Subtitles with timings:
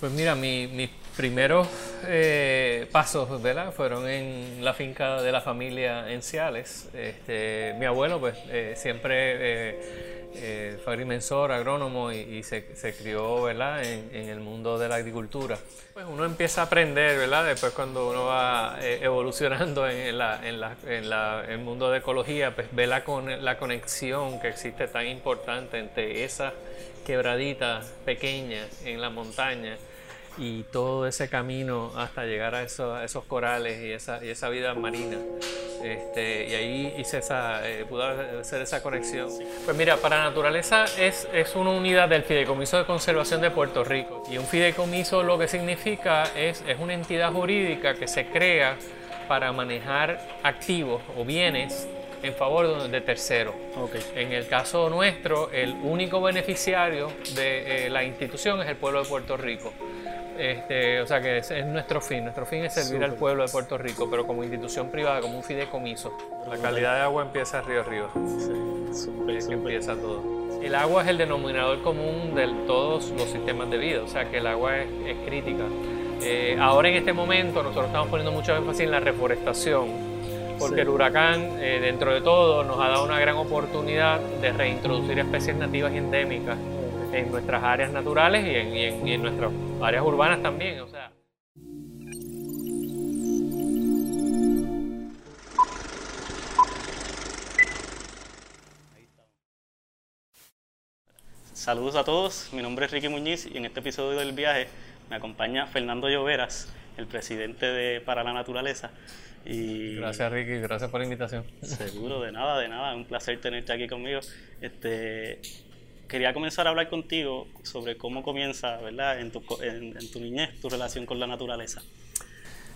[0.00, 1.66] Pues mira, mis primeros
[2.06, 3.72] eh, pasos ¿verdad?
[3.72, 6.88] fueron en la finca de la familia en Ciales.
[6.94, 13.42] Este, mi abuelo pues eh, siempre eh, eh, fue agrimensor, agrónomo y, se, se, crió
[13.42, 13.82] ¿verdad?
[13.82, 15.58] En, en, el mundo de la agricultura.
[15.92, 17.46] Pues uno empieza a aprender, ¿verdad?
[17.46, 22.54] después cuando uno va evolucionando en, la, en, la, en la, el mundo de ecología,
[22.54, 26.52] pues ve la, con, la conexión que existe tan importante entre esas
[27.04, 29.76] quebraditas pequeñas en la montaña
[30.38, 34.74] y todo ese camino hasta llegar a esos, esos corales y esa, y esa, vida
[34.74, 35.16] marina.
[35.82, 38.04] Este, y ahí hice esa, eh, pude
[38.40, 39.28] hacer esa conexión.
[39.64, 44.22] Pues mira, para naturaleza es, es una unidad del Fideicomiso de Conservación de Puerto Rico.
[44.30, 48.76] Y un fideicomiso lo que significa es, es una entidad jurídica que se crea
[49.28, 51.86] para manejar activos o bienes
[52.22, 53.54] en favor de terceros.
[53.76, 54.02] Okay.
[54.16, 59.08] En el caso nuestro, el único beneficiario de eh, la institución es el pueblo de
[59.08, 59.72] Puerto Rico.
[60.38, 62.22] Este, o sea que es, nuestro fin.
[62.22, 65.42] Nuestro fin es servir al pueblo de Puerto Rico, pero como institución privada, como un
[65.42, 66.16] fideicomiso.
[66.48, 68.08] La calidad de agua empieza río arriba.
[68.14, 70.22] Sí, empieza todo.
[70.62, 74.38] El agua es el denominador común de todos los sistemas de vida, o sea que
[74.38, 75.64] el agua es, crítica.
[76.22, 79.88] Eh, ahora en este momento nosotros estamos poniendo mucho énfasis en la reforestación,
[80.58, 85.18] porque el huracán, eh, dentro de todo, nos ha dado una gran oportunidad de reintroducir
[85.18, 86.58] especies nativas y endémicas
[87.12, 90.80] en nuestras áreas naturales y en, y en, nuestras áreas urbanas también.
[90.80, 91.12] O sea.
[101.52, 104.68] Saludos a todos, mi nombre es Ricky Muñiz y en este episodio del viaje
[105.10, 108.90] me acompaña Fernando Lloveras, el presidente de Para la Naturaleza.
[109.44, 111.44] Y gracias Ricky, gracias por la invitación.
[111.62, 114.20] Seguro, de nada, de nada, un placer tenerte aquí conmigo.
[114.62, 115.40] Este,
[116.08, 119.20] quería comenzar a hablar contigo sobre cómo comienza, ¿verdad?
[119.20, 119.40] En tu,
[120.20, 121.82] niñez, tu relación con la naturaleza.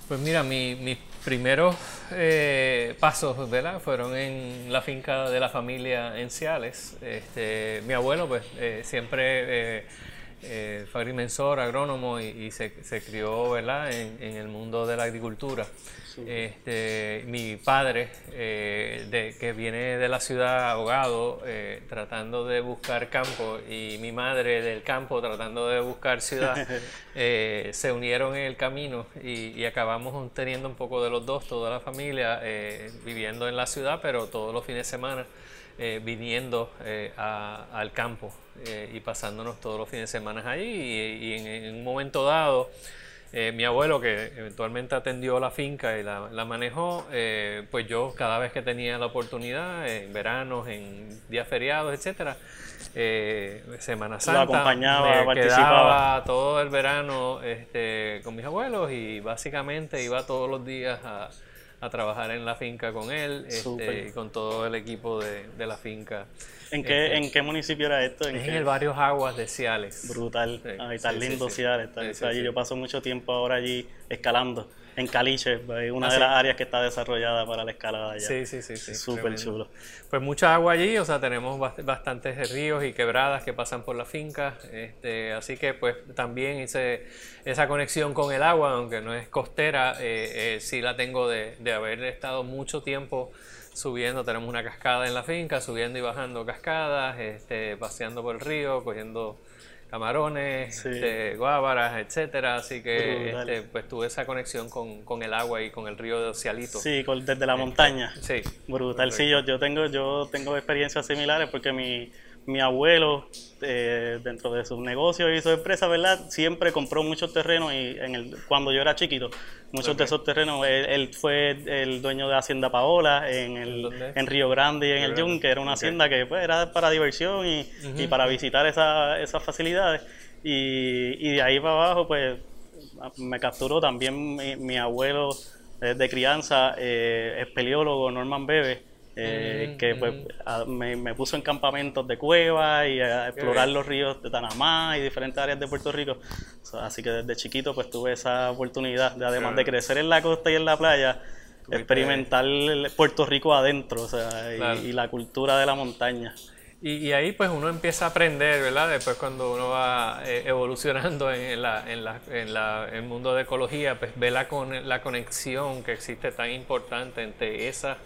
[0.06, 1.76] Pues mira, mis primeros
[2.10, 3.80] eh, pasos ¿verdad?
[3.80, 6.96] fueron en la finca de la familia en Ciales.
[7.00, 9.86] Este, mi abuelo pues eh, siempre
[10.42, 13.92] eh, fue agrimensor, agrónomo y, se, se, crió ¿verdad?
[13.92, 15.66] En, el mundo de la agricultura.
[16.26, 23.08] Este, mi padre, eh, de, que viene de la ciudad abogado, eh, tratando de buscar
[23.08, 26.66] campo, y mi madre del campo tratando de buscar ciudad,
[27.14, 31.46] eh, se unieron en el camino y, y, acabamos teniendo un poco de los dos,
[31.46, 32.40] toda la familia,
[33.04, 35.26] viviendo en la ciudad, pero todos los fines de semana.
[36.02, 36.70] Viniendo
[37.16, 38.32] a, al campo
[38.92, 42.70] y pasándonos todos los fines de semana allí y, y en, en, un momento dado
[43.32, 47.06] mi abuelo que eventualmente atendió la finca y la, la manejó,
[47.70, 52.36] pues yo cada vez que tenía la oportunidad, en veranos, en días feriados, etcétera,
[53.78, 60.02] Semana Santa, Lo acompañaba, me quedaba todo el verano este, con mis abuelos y básicamente
[60.04, 61.30] iba todos los días a
[61.82, 65.66] a trabajar en la finca con él este, y con todo el equipo de, de
[65.66, 66.26] la finca.
[66.72, 68.28] ¿En qué, ¿En qué municipio era esto?
[68.28, 70.08] ¿En, es en el barrio Aguas de Ciales.
[70.08, 70.60] Brutal.
[70.62, 72.22] Sí, Ay, tan sí, lindo sí, Ciales.
[72.22, 72.42] allí.
[72.42, 75.56] Yo paso mucho tiempo ahora allí escalando en Caliche,
[75.92, 78.26] una ¿Ah, de las áreas que está desarrollada para la escalada allá.
[78.26, 78.76] Sí, sí, sí.
[78.76, 79.68] sí Súper chulo.
[80.10, 84.04] Pues mucha agua allí, o sea, tenemos bastantes ríos y quebradas que pasan por la
[84.04, 87.06] finca, este, así que pues también hice
[87.46, 91.56] esa conexión con el agua, aunque no es costera, eh, eh, sí la tengo de,
[91.60, 93.32] de haber estado mucho tiempo
[93.72, 98.40] subiendo, tenemos una cascada en la finca, subiendo y bajando cascadas, este, paseando por el
[98.40, 99.38] río, cogiendo
[99.90, 100.88] camarones, sí.
[100.88, 105.70] este, guábaras, etcétera, así que este, pues tuve esa conexión con, con, el agua y
[105.70, 106.78] con el río de Ocialito.
[106.78, 108.14] Sí, con, desde la montaña.
[108.22, 108.40] Sí.
[108.68, 112.10] Brutal, sí, yo, yo tengo yo tengo experiencias similares porque mi
[112.46, 113.26] mi abuelo,
[113.60, 116.28] eh, dentro de sus negocios y su empresa, ¿verdad?
[116.30, 119.30] Siempre compró muchos terrenos y en el, cuando yo era chiquito,
[119.70, 119.98] muchos okay.
[119.98, 124.48] de esos terrenos, él, él, fue el dueño de Hacienda Paola en, el, en Río
[124.48, 127.64] Grande y en el Yunque, era una hacienda que pues, era para diversión y, uh
[127.64, 128.04] -huh.
[128.04, 130.02] y para visitar esa, esas facilidades.
[130.42, 132.38] Y, y, de ahí para abajo, pues
[133.18, 135.30] me capturó también mi, mi abuelo
[135.80, 140.14] de crianza, eh, espeleólogo Norman Bebe eh, mm, que pues,
[140.46, 144.96] a, me, me, puso en campamentos de cuevas y a explorar los ríos de Tanamá
[144.96, 146.16] y diferentes áreas de Puerto Rico.
[146.62, 150.22] So, así que desde chiquito pues tuve esa oportunidad de además de crecer en la
[150.22, 151.20] costa y en la playa,
[151.70, 152.44] experimentar
[152.96, 154.80] Puerto Rico adentro o sea, claro.
[154.80, 156.34] y, y, la cultura de la montaña.
[156.80, 158.88] Y, y, ahí pues uno empieza a aprender, ¿verdad?
[158.88, 163.34] Después cuando uno va eh, evolucionando en, la, en, la, en, la, en el mundo
[163.34, 167.98] de ecología, pues ve la, con, la conexión que existe tan importante entre esas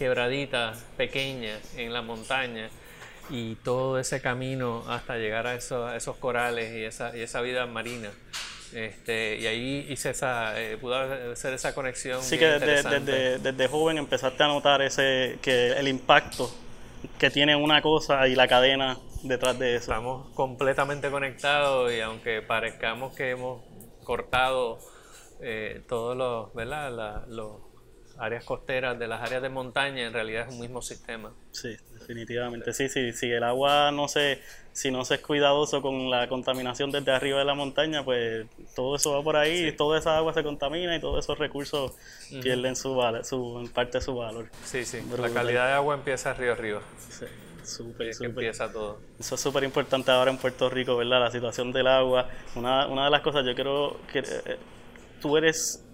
[0.00, 2.70] quebraditas pequeñas en la montaña
[3.28, 7.42] y todo ese camino hasta llegar a esos, a esos corales y esa, y esa
[7.42, 8.10] vida marina.
[8.72, 10.96] Este, y ahí hice esa, eh, pude
[11.32, 12.22] hacer esa conexión.
[12.22, 16.50] Sí, que desde, desde, joven empezaste a notar ese, que el impacto
[17.18, 19.92] que tiene una cosa y la cadena detrás de eso.
[19.92, 23.62] Estamos completamente conectados y aunque parezcamos que hemos
[24.02, 24.78] cortado
[25.42, 27.26] eh, todos los, ¿verdad?
[27.28, 27.69] los
[28.20, 31.32] áreas costeras de las áreas de montaña, en realidad es un mismo sistema.
[31.52, 32.72] Sí, definitivamente.
[32.74, 33.30] Sí, sí, sí.
[33.30, 34.40] El agua no se,
[34.72, 38.46] si no se es cuidadoso con la contaminación desde arriba de la montaña, pues
[38.76, 41.92] todo eso va por ahí, y toda esa agua se contamina y todos esos recursos
[42.42, 44.48] pierden su, su en parte su valor.
[44.64, 44.98] Sí, sí.
[45.18, 46.82] La calidad de agua empieza río arriba.
[47.08, 47.26] Sí.
[47.62, 48.30] Súper, súper.
[48.30, 48.98] Empieza todo.
[49.18, 51.20] Eso es súper importante ahora en Puerto Rico, ¿verdad?
[51.20, 52.28] La situación del agua.
[52.56, 54.58] Una, una de las cosas, yo quiero que eh,
[55.20, 55.84] tú eres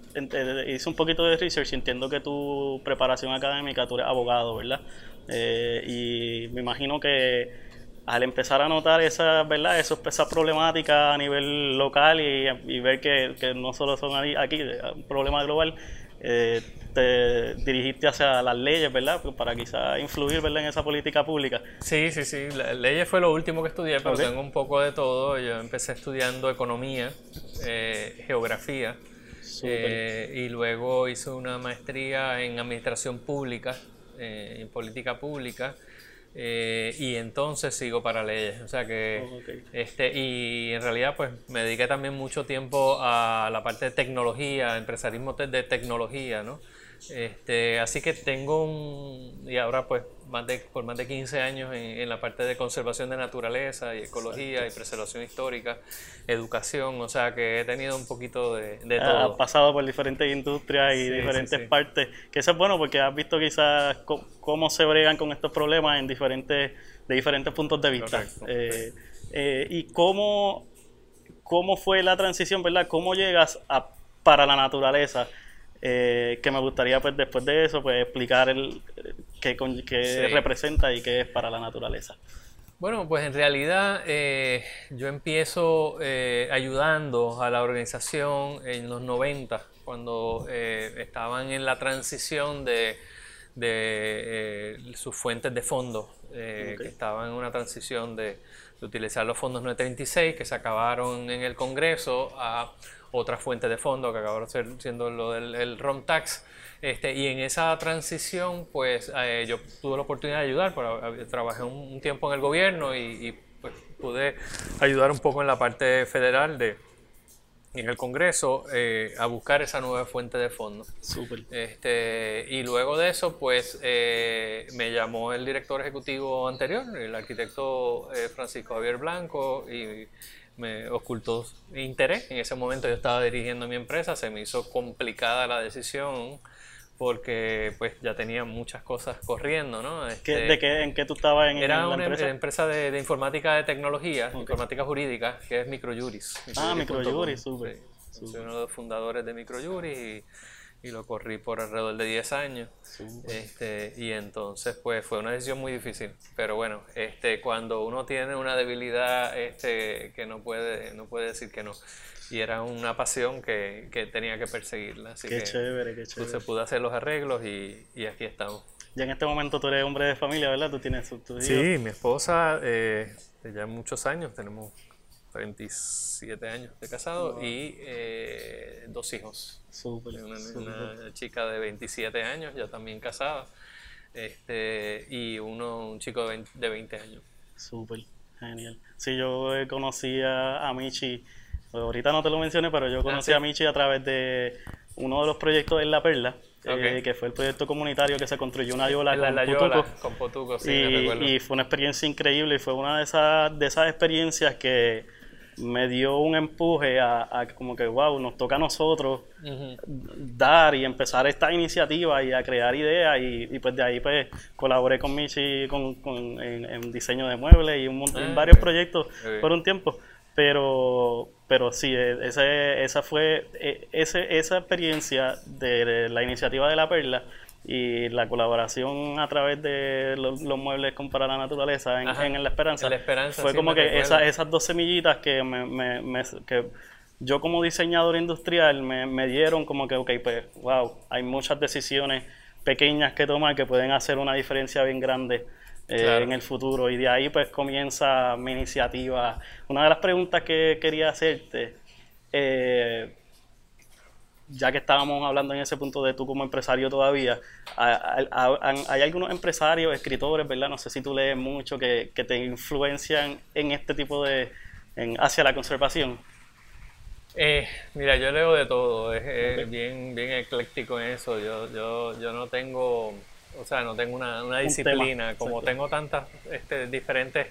[0.67, 4.81] hice un poquito de research y entiendo que tu preparación académica, tú eres abogado, ¿verdad?
[5.29, 7.67] Eh, y me imagino que
[8.07, 9.79] al empezar a notar esa, ¿verdad?
[9.81, 14.63] Eso, esa problemática a nivel local y, ver que, que, no solo son aquí
[14.95, 15.75] un problema global,
[16.21, 16.63] eh,
[16.95, 19.21] te dirigiste hacia las leyes, ¿verdad?
[19.23, 20.63] Pues para quizá influir, ¿verdad?
[20.63, 21.61] En esa política pública.
[21.81, 22.49] Sí, sí, sí.
[22.77, 25.39] leyes fue lo último que estudié, pero tengo un poco de todo.
[25.39, 27.11] Yo empecé estudiando economía,
[27.67, 28.97] eh, geografía
[29.63, 33.77] eh, y luego hice una maestría en administración pública,
[34.19, 35.75] eh, en política pública.
[36.39, 38.61] Eh, y entonces sigo para leyes.
[38.61, 39.41] O sea que, oh,
[39.73, 44.77] este, y en realidad pues me dediqué también mucho tiempo a la parte de tecnología,
[44.77, 46.61] empresarismo de tecnología, ¿no?
[47.11, 51.73] Este, así que tengo un, y ahora pues más de, por más de 15 años
[51.75, 55.79] en, la parte de conservación de naturaleza y ecología y preservación histórica,
[56.27, 59.33] educación, o sea que he tenido un poquito de, todo.
[59.33, 63.39] Has pasado por diferentes industrias y diferentes partes, que eso es bueno porque has visto
[63.39, 63.99] quizás
[64.41, 66.73] cómo se bregan con estos problemas en diferentes,
[67.07, 68.25] de diferentes puntos de vista.
[68.49, 68.93] Eh,
[69.33, 70.67] eh, y cómo,
[71.43, 72.89] cómo fue la transición, ¿verdad?
[72.89, 73.91] ¿Cómo llegas a,
[74.23, 75.29] para la naturaleza?
[75.89, 78.83] Eh, que me gustaría pues después de eso pues explicar el
[79.41, 79.57] qué,
[79.87, 82.17] qué representa y qué es para la naturaleza.
[82.81, 89.65] Bueno, pues en realidad eh, yo empiezo eh, ayudando a la organización en los 90,
[89.85, 92.99] cuando estaban en la transición de,
[93.55, 98.39] de sus fuentes de fondos, que estaban en una transición de,
[98.81, 102.73] de utilizar los fondos 936 que se acabaron en el Congreso a
[103.17, 104.49] otra fuente de fondo que acabaron
[104.81, 106.45] siendo lo del el ROM tax.
[106.83, 111.63] Este, y en esa transición, pues eh, yo tuve la oportunidad de ayudar, porque trabajé
[111.63, 114.37] un, tiempo en el gobierno y, pues, pude
[114.81, 116.77] ayudar un poco en la parte federal de
[117.75, 120.89] en el Congreso eh, a buscar esa nueva fuente de fondos.
[121.51, 128.09] Este, y luego de eso, pues eh, me llamó el director ejecutivo anterior, el arquitecto
[128.35, 130.09] Francisco Javier Blanco, y
[130.57, 132.31] me ocultó interés.
[132.31, 136.39] En ese momento yo estaba dirigiendo mi empresa, se me hizo complicada la decisión
[136.99, 140.09] porque pues ya tenía muchas cosas corriendo, ¿no?
[140.09, 142.29] Este, ¿De qué, en qué tú estabas en, era una empresa?
[142.29, 146.35] empresa de, informática de tecnología, informática jurídica, que es Microjuris.
[146.57, 147.79] ah, Microjuris, súper.
[148.11, 150.25] Soy uno de los fundadores de Microjuris y
[150.83, 152.69] y lo corrí por alrededor de 10 años.
[153.29, 156.13] Este, y entonces pues fue una decisión muy difícil.
[156.37, 161.51] Pero bueno, este, cuando uno tiene una debilidad este, que no puede, no puede decir
[161.51, 161.73] que no.
[162.31, 165.13] Y era una pasión que, que tenía que perseguirla.
[165.13, 166.31] Así qué que chévere, qué chévere.
[166.31, 168.65] Se pudo hacer los arreglos y, y, aquí estamos.
[168.97, 170.71] Ya en este momento tú eres hombre de familia, ¿verdad?
[170.71, 173.15] Tú tienes Sí, mi esposa, eh,
[173.55, 174.73] ya muchos años, tenemos
[175.37, 179.61] 27 años de casado y eh, dos hijos.
[179.85, 183.47] una, chica de 27 años, ya también casada,
[184.15, 187.23] este, y uno, un chico de 20, años.
[187.57, 188.01] Súper,
[188.39, 188.79] genial.
[188.97, 191.25] Sí, yo conocí a, Michi,
[191.73, 194.59] ahorita no te lo mencioné, pero yo conocí ah, a Michi a través de
[194.97, 196.37] uno de los proyectos en La Perla.
[196.69, 199.17] Eh, que fue el proyecto comunitario que se construyó una yola
[200.01, 200.57] con, Potuco.
[200.65, 205.07] y, fue una experiencia increíble y fue una de esas, de esas experiencias que
[205.59, 209.23] me dio un empuje a, como que, wow, nos toca a nosotros
[210.17, 214.99] dar y empezar esta iniciativa y a crear ideas y, pues de ahí pues colaboré
[214.99, 219.07] con Michi con, con en, diseño de muebles y un montón, ah, varios proyectos
[219.41, 219.99] por un tiempo.
[220.35, 226.77] Pero, pero sí, e, ese, esa fue e, ese, esa experiencia de la iniciativa de
[226.77, 227.25] La Perla
[227.69, 232.49] y la colaboración a través de los, muebles con para la naturaleza en, en la,
[232.49, 232.89] esperanza,
[233.33, 236.67] fue como que esas dos semillitas que, me, que
[237.19, 242.25] yo como diseñador industrial me, dieron como que, ok, pues, wow, hay muchas decisiones
[242.63, 245.47] pequeñas que tomar que pueden hacer una diferencia bien grande
[245.89, 246.91] eh, en el futuro.
[246.91, 249.41] Y de ahí pues comienza mi iniciativa.
[249.69, 251.75] Una de las preguntas que quería hacerte
[252.33, 253.15] eh,
[254.49, 257.41] ya que estábamos hablando en ese punto de tú como empresario todavía,
[257.77, 260.69] hay algunos empresarios, escritores, ¿verdad?
[260.69, 264.53] No sé si tú lees mucho que, te influencian en este tipo de,
[265.19, 266.19] hacia la conservación.
[267.35, 271.39] Eh, mira, yo leo de todo, es, bien, bien ecléctico en eso.
[271.39, 276.87] Yo, yo, yo no tengo, o sea, no tengo una, disciplina, como tengo tantas este,
[276.87, 277.49] diferentes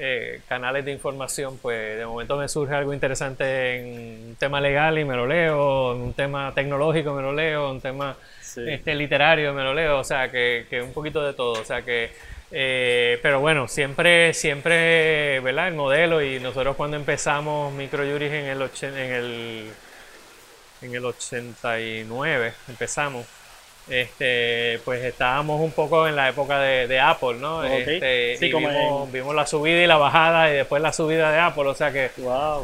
[0.00, 4.98] eh, canales de información, pues de momento me surge algo interesante en un tema legal
[4.98, 8.16] y me lo leo, en un tema tecnológico me lo leo, en un tema
[8.56, 11.82] este, literario me lo leo, o sea, que, que un poquito de todo, o sea,
[11.82, 12.10] que,
[12.50, 15.68] eh, pero bueno, siempre, siempre, ¿verdad?
[15.68, 19.70] El modelo y nosotros cuando empezamos Microjuris en el, en el,
[20.82, 23.26] en el 89, empezamos
[23.90, 27.64] este, pues estábamos un poco en la época de, Apple, ¿no?
[27.64, 28.52] Este, y
[29.10, 32.10] vimos, la subida y la bajada y después la subida de Apple, o sea que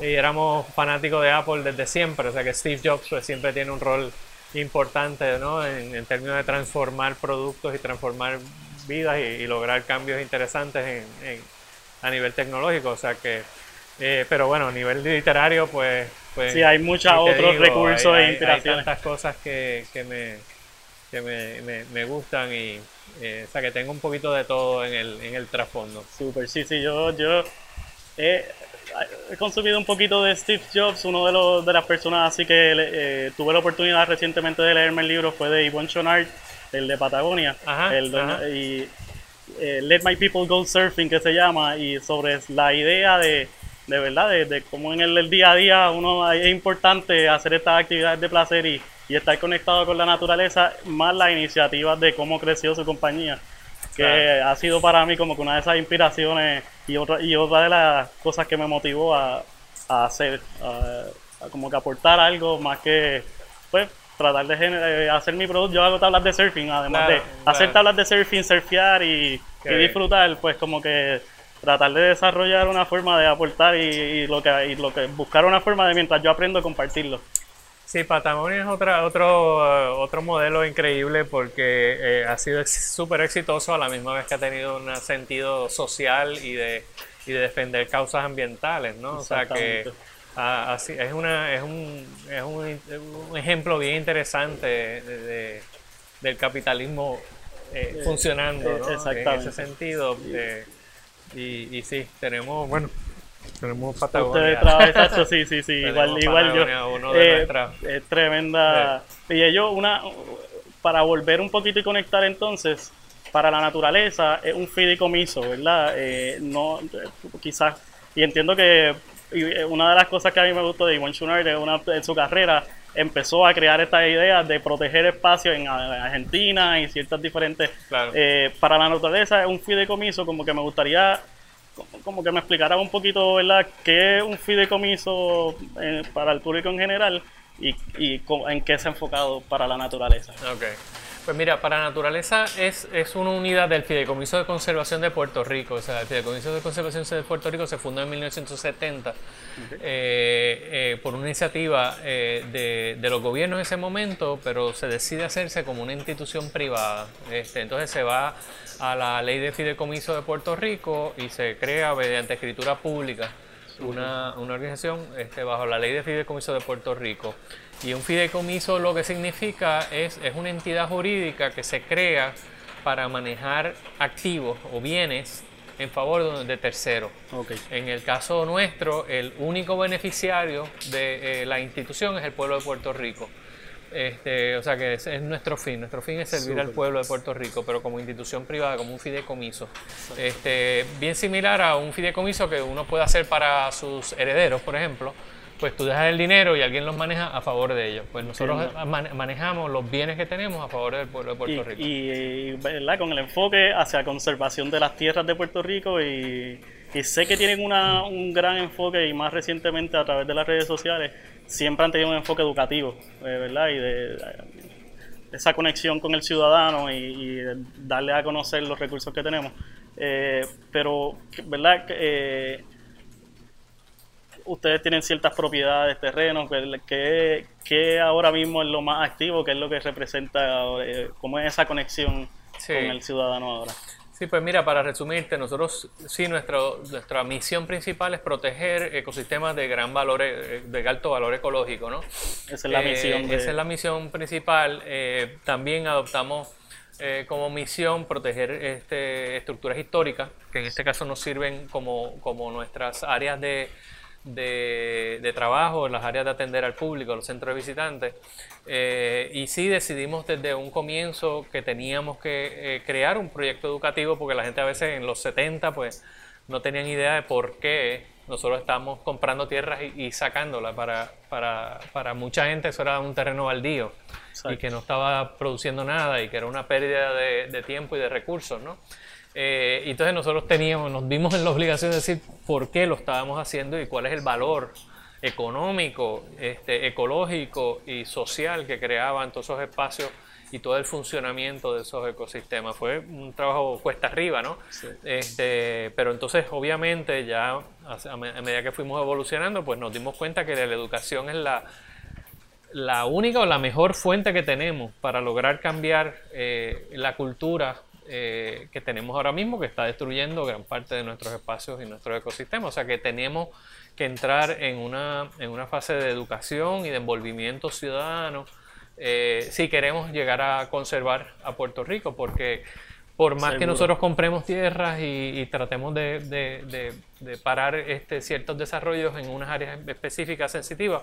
[0.03, 3.71] y éramos fanáticos de Apple desde siempre, o sea que Steve Jobs pues, siempre tiene
[3.71, 4.13] un rol
[4.55, 5.67] importante, ¿no?
[5.67, 8.39] En, términos de transformar productos y transformar
[8.87, 11.41] vidas y, lograr cambios interesantes en,
[12.03, 13.43] a nivel tecnológico, o sea que,
[13.99, 16.07] eh, pero bueno, a nivel literario, pues...
[16.35, 18.81] pues sí, hay muchos otros recursos e inspiraciones.
[18.81, 20.54] Hay tantas cosas que, que me
[21.15, 22.81] que me, me, gustan y
[23.21, 26.05] eh, o sea que tengo un poquito de todo en el, en el trasfondo.
[26.19, 27.45] Súper, sí, sí, yo, yo
[28.19, 28.45] he,
[29.39, 33.31] consumido un poquito de Steve Jobs, uno de, los, de las personas así que eh,
[33.37, 36.27] tuve la oportunidad recientemente de leerme el libro fue de Yvonne Chonard,
[36.73, 37.57] el de Patagonia,
[37.93, 38.13] el
[38.55, 38.89] y
[39.61, 43.49] eh, Let My People Go Surfing que se llama y sobre la idea de
[43.87, 47.83] de verdad, de, de cómo en el, día a día uno es importante hacer estas
[47.83, 52.39] actividades de placer y, y estar conectado con la naturaleza, más las iniciativas de cómo
[52.39, 53.39] creció su compañía,
[53.97, 57.63] que ha sido para mí como que una de esas inspiraciones y otra, y otra
[57.63, 59.45] de las cosas que me motivó a,
[59.89, 61.05] hacer, a,
[61.51, 63.23] como que aportar algo más que,
[63.71, 65.75] pues, tratar de eh, hacer mi producto.
[65.75, 70.57] Yo hago tablas de surfing, además de hacer tablas de surfing, surfear y, disfrutar, pues
[70.57, 71.21] como que
[71.61, 75.61] tratar de desarrollar una forma de aportar y, lo que y lo que buscar una
[75.61, 77.21] forma de mientras yo aprendo compartirlo.
[77.87, 83.79] Sí, Patagonia es otra, otro, otro modelo increíble porque eh, ha sido súper exitoso a
[83.79, 86.85] la misma vez que ha tenido un sentido social y de,
[87.27, 89.19] y de defender causas ambientales, ¿no?
[89.19, 89.85] O sea que
[90.35, 95.63] así, es, una, es, un, es un, ejemplo bien interesante de,
[96.21, 97.21] del capitalismo
[97.73, 99.11] eh, funcionando, ¿no?
[99.13, 100.17] En ese sentido.
[101.35, 102.89] y, y sí, tenemos, bueno,
[103.61, 104.53] tenemos Patagonia.
[104.53, 105.73] exacto, sí, sí, sí.
[105.89, 107.15] igual, igual yo.
[107.15, 107.47] Eh,
[107.83, 109.03] es tremenda.
[109.29, 110.03] Y ellos, una.
[110.83, 112.93] Para volver un poquito y conectar entonces,
[113.33, 115.95] para la naturaleza es un fideicomiso, ¿verdad?
[115.97, 116.79] Eh, no,
[117.41, 117.81] quizás.
[118.15, 118.95] Y entiendo que
[119.69, 122.65] una de las cosas que a mí me gustó de Schuner una, en su carrera
[122.95, 127.71] empezó a crear esta idea de proteger espacios en Argentina y ciertas diferentes.
[128.15, 131.21] Eh, para la naturaleza es un fideicomiso, como que me gustaría
[132.05, 136.69] como que me explicara un poquito, ¿verdad?, qué es un fideicomiso eh, para el público
[136.69, 137.23] en general
[137.59, 140.33] y, y en qué se ha enfocado para la naturaleza.
[141.25, 145.77] Pues mira, para naturaleza es, es una unidad del Fideicomiso de Conservación de Puerto Rico.
[145.77, 149.15] O sea, el Fideicomiso de Conservación de Puerto Rico se fundó en 1970
[149.71, 155.25] eh, eh, por una iniciativa de, de, los gobiernos en ese momento, pero se decide
[155.25, 157.07] hacerse como una institución privada.
[157.33, 158.35] Este, entonces se va
[158.81, 163.31] a la ley de fideicomiso de Puerto Rico y se crea mediante escritura pública
[163.81, 167.35] una, una organización este, bajo la ley de fideicomiso de Puerto Rico.
[167.83, 172.35] Y un fideicomiso lo que significa es, es una entidad jurídica que se crea
[172.83, 175.45] para manejar activos o bienes
[175.79, 177.11] en favor de, terceros.
[177.71, 182.65] En el caso nuestro, el único beneficiario de eh, la institución es el pueblo de
[182.65, 183.29] Puerto Rico.
[183.95, 185.79] Este, o sea que es, nuestro fin.
[185.79, 188.99] Nuestro fin es servir al pueblo de Puerto Rico, pero como institución privada, como un
[188.99, 189.69] fideicomiso.
[190.19, 195.15] Este, bien similar a un fideicomiso que uno puede hacer para sus herederos, por ejemplo.
[195.61, 198.05] Pues tú dejas el dinero y alguien los maneja a favor de ellos.
[198.11, 198.73] Pues nosotros
[199.15, 201.81] manejamos los bienes que tenemos a favor del pueblo de Puerto Rico.
[201.81, 202.59] Y,
[202.99, 206.61] con el enfoque hacia conservación de las tierras de Puerto Rico y,
[207.03, 211.13] sé que tienen un gran enfoque y más recientemente a través de las redes sociales
[211.47, 213.69] siempre han tenido un enfoque educativo, eh, ¿verdad?
[213.69, 214.19] Y de,
[215.33, 217.43] esa conexión con el ciudadano y,
[217.77, 219.53] darle a conocer los recursos que tenemos.
[219.97, 221.87] Eh, pero, ¿verdad?
[221.89, 222.65] Eh,
[224.45, 226.51] ustedes tienen ciertas propiedades, terrenos,
[226.87, 230.65] que, que, ahora mismo es lo más activo, que es lo que representa,
[231.19, 232.29] cómo es esa conexión
[232.67, 233.73] con el ciudadano ahora.
[234.17, 239.67] Sí, pues mira, para resumirte, nosotros sí, nuestro, nuestra misión principal es proteger ecosistemas de
[239.67, 242.01] gran valor, eh, de alto valor ecológico, ¿no?
[242.01, 243.27] Esa es la Eh, misión.
[243.29, 244.83] de- Esa es la misión principal.
[244.87, 246.53] Eh, también adoptamos
[247.01, 252.53] eh, como misión proteger este, estructuras históricas, que en este caso nos sirven como, como
[252.53, 253.69] nuestras áreas de,
[254.25, 258.15] de, de trabajo, las áreas de atender al público, los centros de visitantes.
[258.67, 264.19] Eh, y sí decidimos desde un comienzo que teníamos que eh, crear un proyecto educativo,
[264.19, 266.03] porque la gente a veces en los 70 pues
[266.49, 270.75] no tenían idea de por qué nosotros estamos comprando tierras y, y sacándolas.
[270.75, 273.93] Para, para, para mucha gente eso era un terreno baldío
[274.51, 277.99] y que no estaba produciendo nada y que era una pérdida de, de tiempo y
[277.99, 278.79] de recursos, ¿no?
[279.35, 282.95] Eh, y entonces nosotros teníamos, nos vimos en la obligación de decir por qué lo
[282.95, 284.73] estábamos haciendo y cuál es el valor
[285.21, 290.11] económico, este, ecológico y social que creaban todos esos espacios
[290.53, 292.77] y todo el funcionamiento de esos ecosistemas.
[292.77, 294.59] Fue un trabajo cuesta arriba, ¿no?
[295.03, 300.55] Este, pero entonces, obviamente, ya a medida que fuimos evolucionando, pues nos dimos cuenta que
[300.55, 301.65] la educación es la,
[302.73, 308.69] la única o la mejor fuente que tenemos para lograr cambiar eh, la cultura eh,
[308.73, 312.69] que tenemos ahora mismo, que está destruyendo gran parte de nuestros espacios y nuestros ecosistemas.
[312.69, 313.49] O sea que tenemos
[313.97, 318.47] que entrar en una, en una fase de educación y de envolvimiento ciudadano
[318.97, 322.63] eh, si queremos llegar a conservar a Puerto Rico, porque
[323.17, 328.21] por más que nosotros compremos tierras y, y tratemos de, de- de- de parar este,
[328.21, 331.03] ciertos desarrollos en unas áreas específicas sensitivas,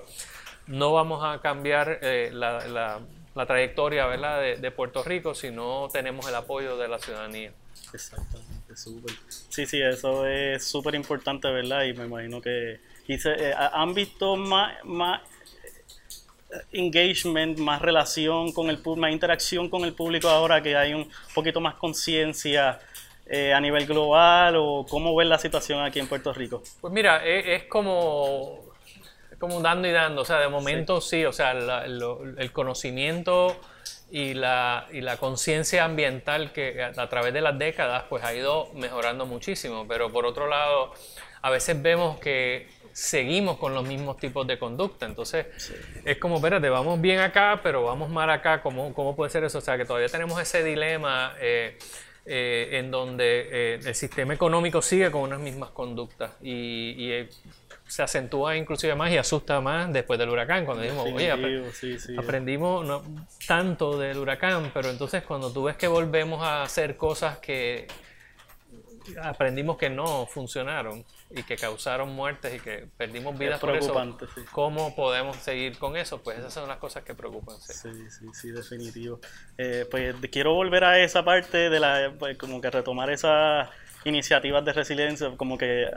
[0.68, 3.00] no vamos a cambiar eh, la, la-
[3.36, 4.42] la trayectoria ¿verdad?
[4.42, 7.52] De, de Puerto Rico si no tenemos el apoyo de la ciudadanía.
[7.94, 9.16] Exactamente, súper.
[9.50, 11.84] Sí, sí, eso es súper importante, ¿verdad?
[11.84, 15.22] Y me imagino que y se- eh, ha- han visto más, más
[16.54, 20.94] eh, engagement, más relación con el público, más interacción con el público ahora que hay
[20.94, 22.80] un poquito más conciencia
[23.26, 26.62] eh, a nivel global o cómo ven la situación aquí en Puerto Rico.
[26.82, 28.60] Pues mira, es, es como,
[29.42, 33.58] como dando y dando, o sea, de momento sí, o sea, la- lo- el conocimiento
[34.10, 38.34] y la, y la conciencia ambiental que a, a través de las décadas pues ha
[38.34, 40.94] ido mejorando muchísimo, pero por otro lado,
[41.42, 45.48] a veces vemos que seguimos con los mismos tipos de conducta, entonces
[46.06, 49.58] es como, espérate, vamos bien acá, pero vamos mal acá, ¿cómo, cómo puede ser eso?
[49.60, 51.34] O sea, que todavía tenemos ese dilema.
[51.40, 51.78] eh,
[52.24, 57.30] eh, en donde eh, el sistema económico sigue con unas mismas conductas y, y, eh,
[57.92, 62.16] se acentúa inclusive más y asusta más después del huracán, cuando dijimos, oye, sí, sí.
[62.18, 63.04] aprendimos no,
[63.46, 67.88] tanto del huracán, pero entonces cuando tú ves que volvemos a hacer cosas que
[69.22, 73.94] aprendimos que no funcionaron y que causaron muertes y que perdimos vidas por eso,
[74.36, 74.42] sí.
[74.54, 76.22] ¿cómo podemos seguir con eso?
[76.22, 77.60] Pues esas son las cosas que preocupan.
[77.60, 77.90] sí.
[78.10, 79.20] Sí, sí, definitivo.
[79.58, 83.68] Eh, pues quiero volver a esa parte de la, pues, como que retomar esas
[84.06, 85.90] iniciativas de resiliencia, como que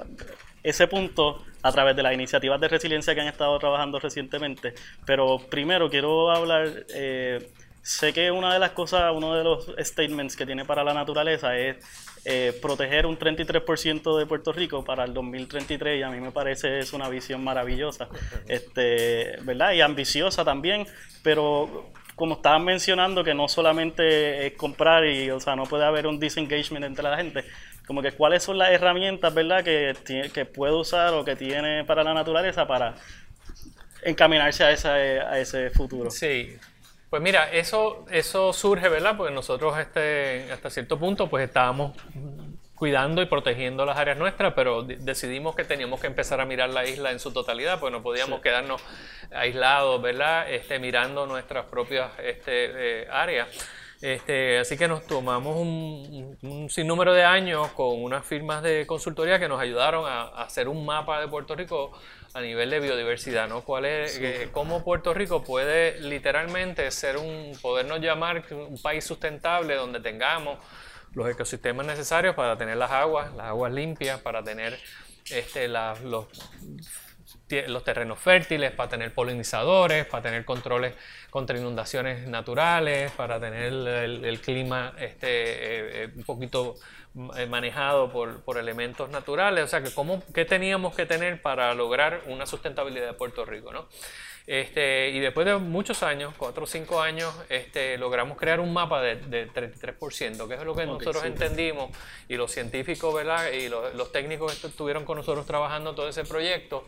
[0.64, 4.74] ese punto a través de las iniciativas de resiliencia que han estado trabajando recientemente.
[5.06, 7.50] Pero primero quiero hablar, eh,
[7.82, 11.56] sé que una de las cosas, uno de los statements que tiene para la naturaleza
[11.56, 11.76] es
[12.24, 16.78] eh, proteger un 33% de Puerto Rico para el 2033 y a mí me parece
[16.78, 18.08] es una visión maravillosa,
[18.48, 19.72] este, ¿verdad?
[19.72, 20.86] Y ambiciosa también,
[21.22, 26.06] pero como estaban mencionando que no solamente es comprar y, o sea, no puede haber
[26.06, 27.44] un disengagement entre la gente,
[27.86, 29.62] como que cuáles son las herramientas, ¿verdad?
[29.64, 29.94] Que,
[30.32, 32.94] que puede usar o que tiene para la naturaleza para
[34.02, 36.10] encaminarse a ese, a ese futuro.
[36.10, 36.56] Sí,
[37.10, 39.16] pues mira, eso, eso surge, ¿verdad?
[39.16, 41.96] Porque nosotros este, hasta cierto punto pues estábamos
[42.74, 46.70] cuidando y protegiendo las áreas nuestras, pero de- decidimos que teníamos que empezar a mirar
[46.70, 48.82] la isla en su totalidad, pues no podíamos quedarnos
[49.32, 50.50] aislados, ¿verdad?
[50.50, 53.48] Este, mirando nuestras propias este, eh, áreas.
[54.00, 59.38] Este, así que nos tomamos un, un sinnúmero de años con unas firmas de consultoría
[59.38, 61.92] que nos ayudaron a, a hacer un mapa de Puerto Rico
[62.34, 63.62] a nivel de biodiversidad, ¿no?
[63.62, 69.74] ¿Cuál es, eh, cómo Puerto Rico puede literalmente ser un, podernos llamar un país sustentable
[69.76, 70.58] donde tengamos
[71.14, 74.78] los ecosistemas necesarios para tener las aguas, las aguas limpias, para tener
[75.30, 76.26] este, las- los
[77.48, 80.94] los terrenos fértiles, para tener polinizadores, para tener controles
[81.30, 86.74] contra inundaciones naturales, para tener el, clima este, eh, eh, un poquito
[87.36, 89.64] eh, manejado por, por elementos naturales.
[89.64, 93.72] O sea, que cómo, ¿qué teníamos que tener para lograr una sustentabilidad de Puerto Rico?
[93.72, 93.88] ¿no?
[94.46, 99.00] Este, y después de muchos años, cuatro o cinco años, este, logramos crear un mapa
[99.00, 101.90] de, de 33%, que es lo que nosotros entendimos,
[102.28, 103.50] y los científicos ¿verdad?
[103.52, 106.84] y los, los técnicos que estuvieron con nosotros trabajando todo ese proyecto,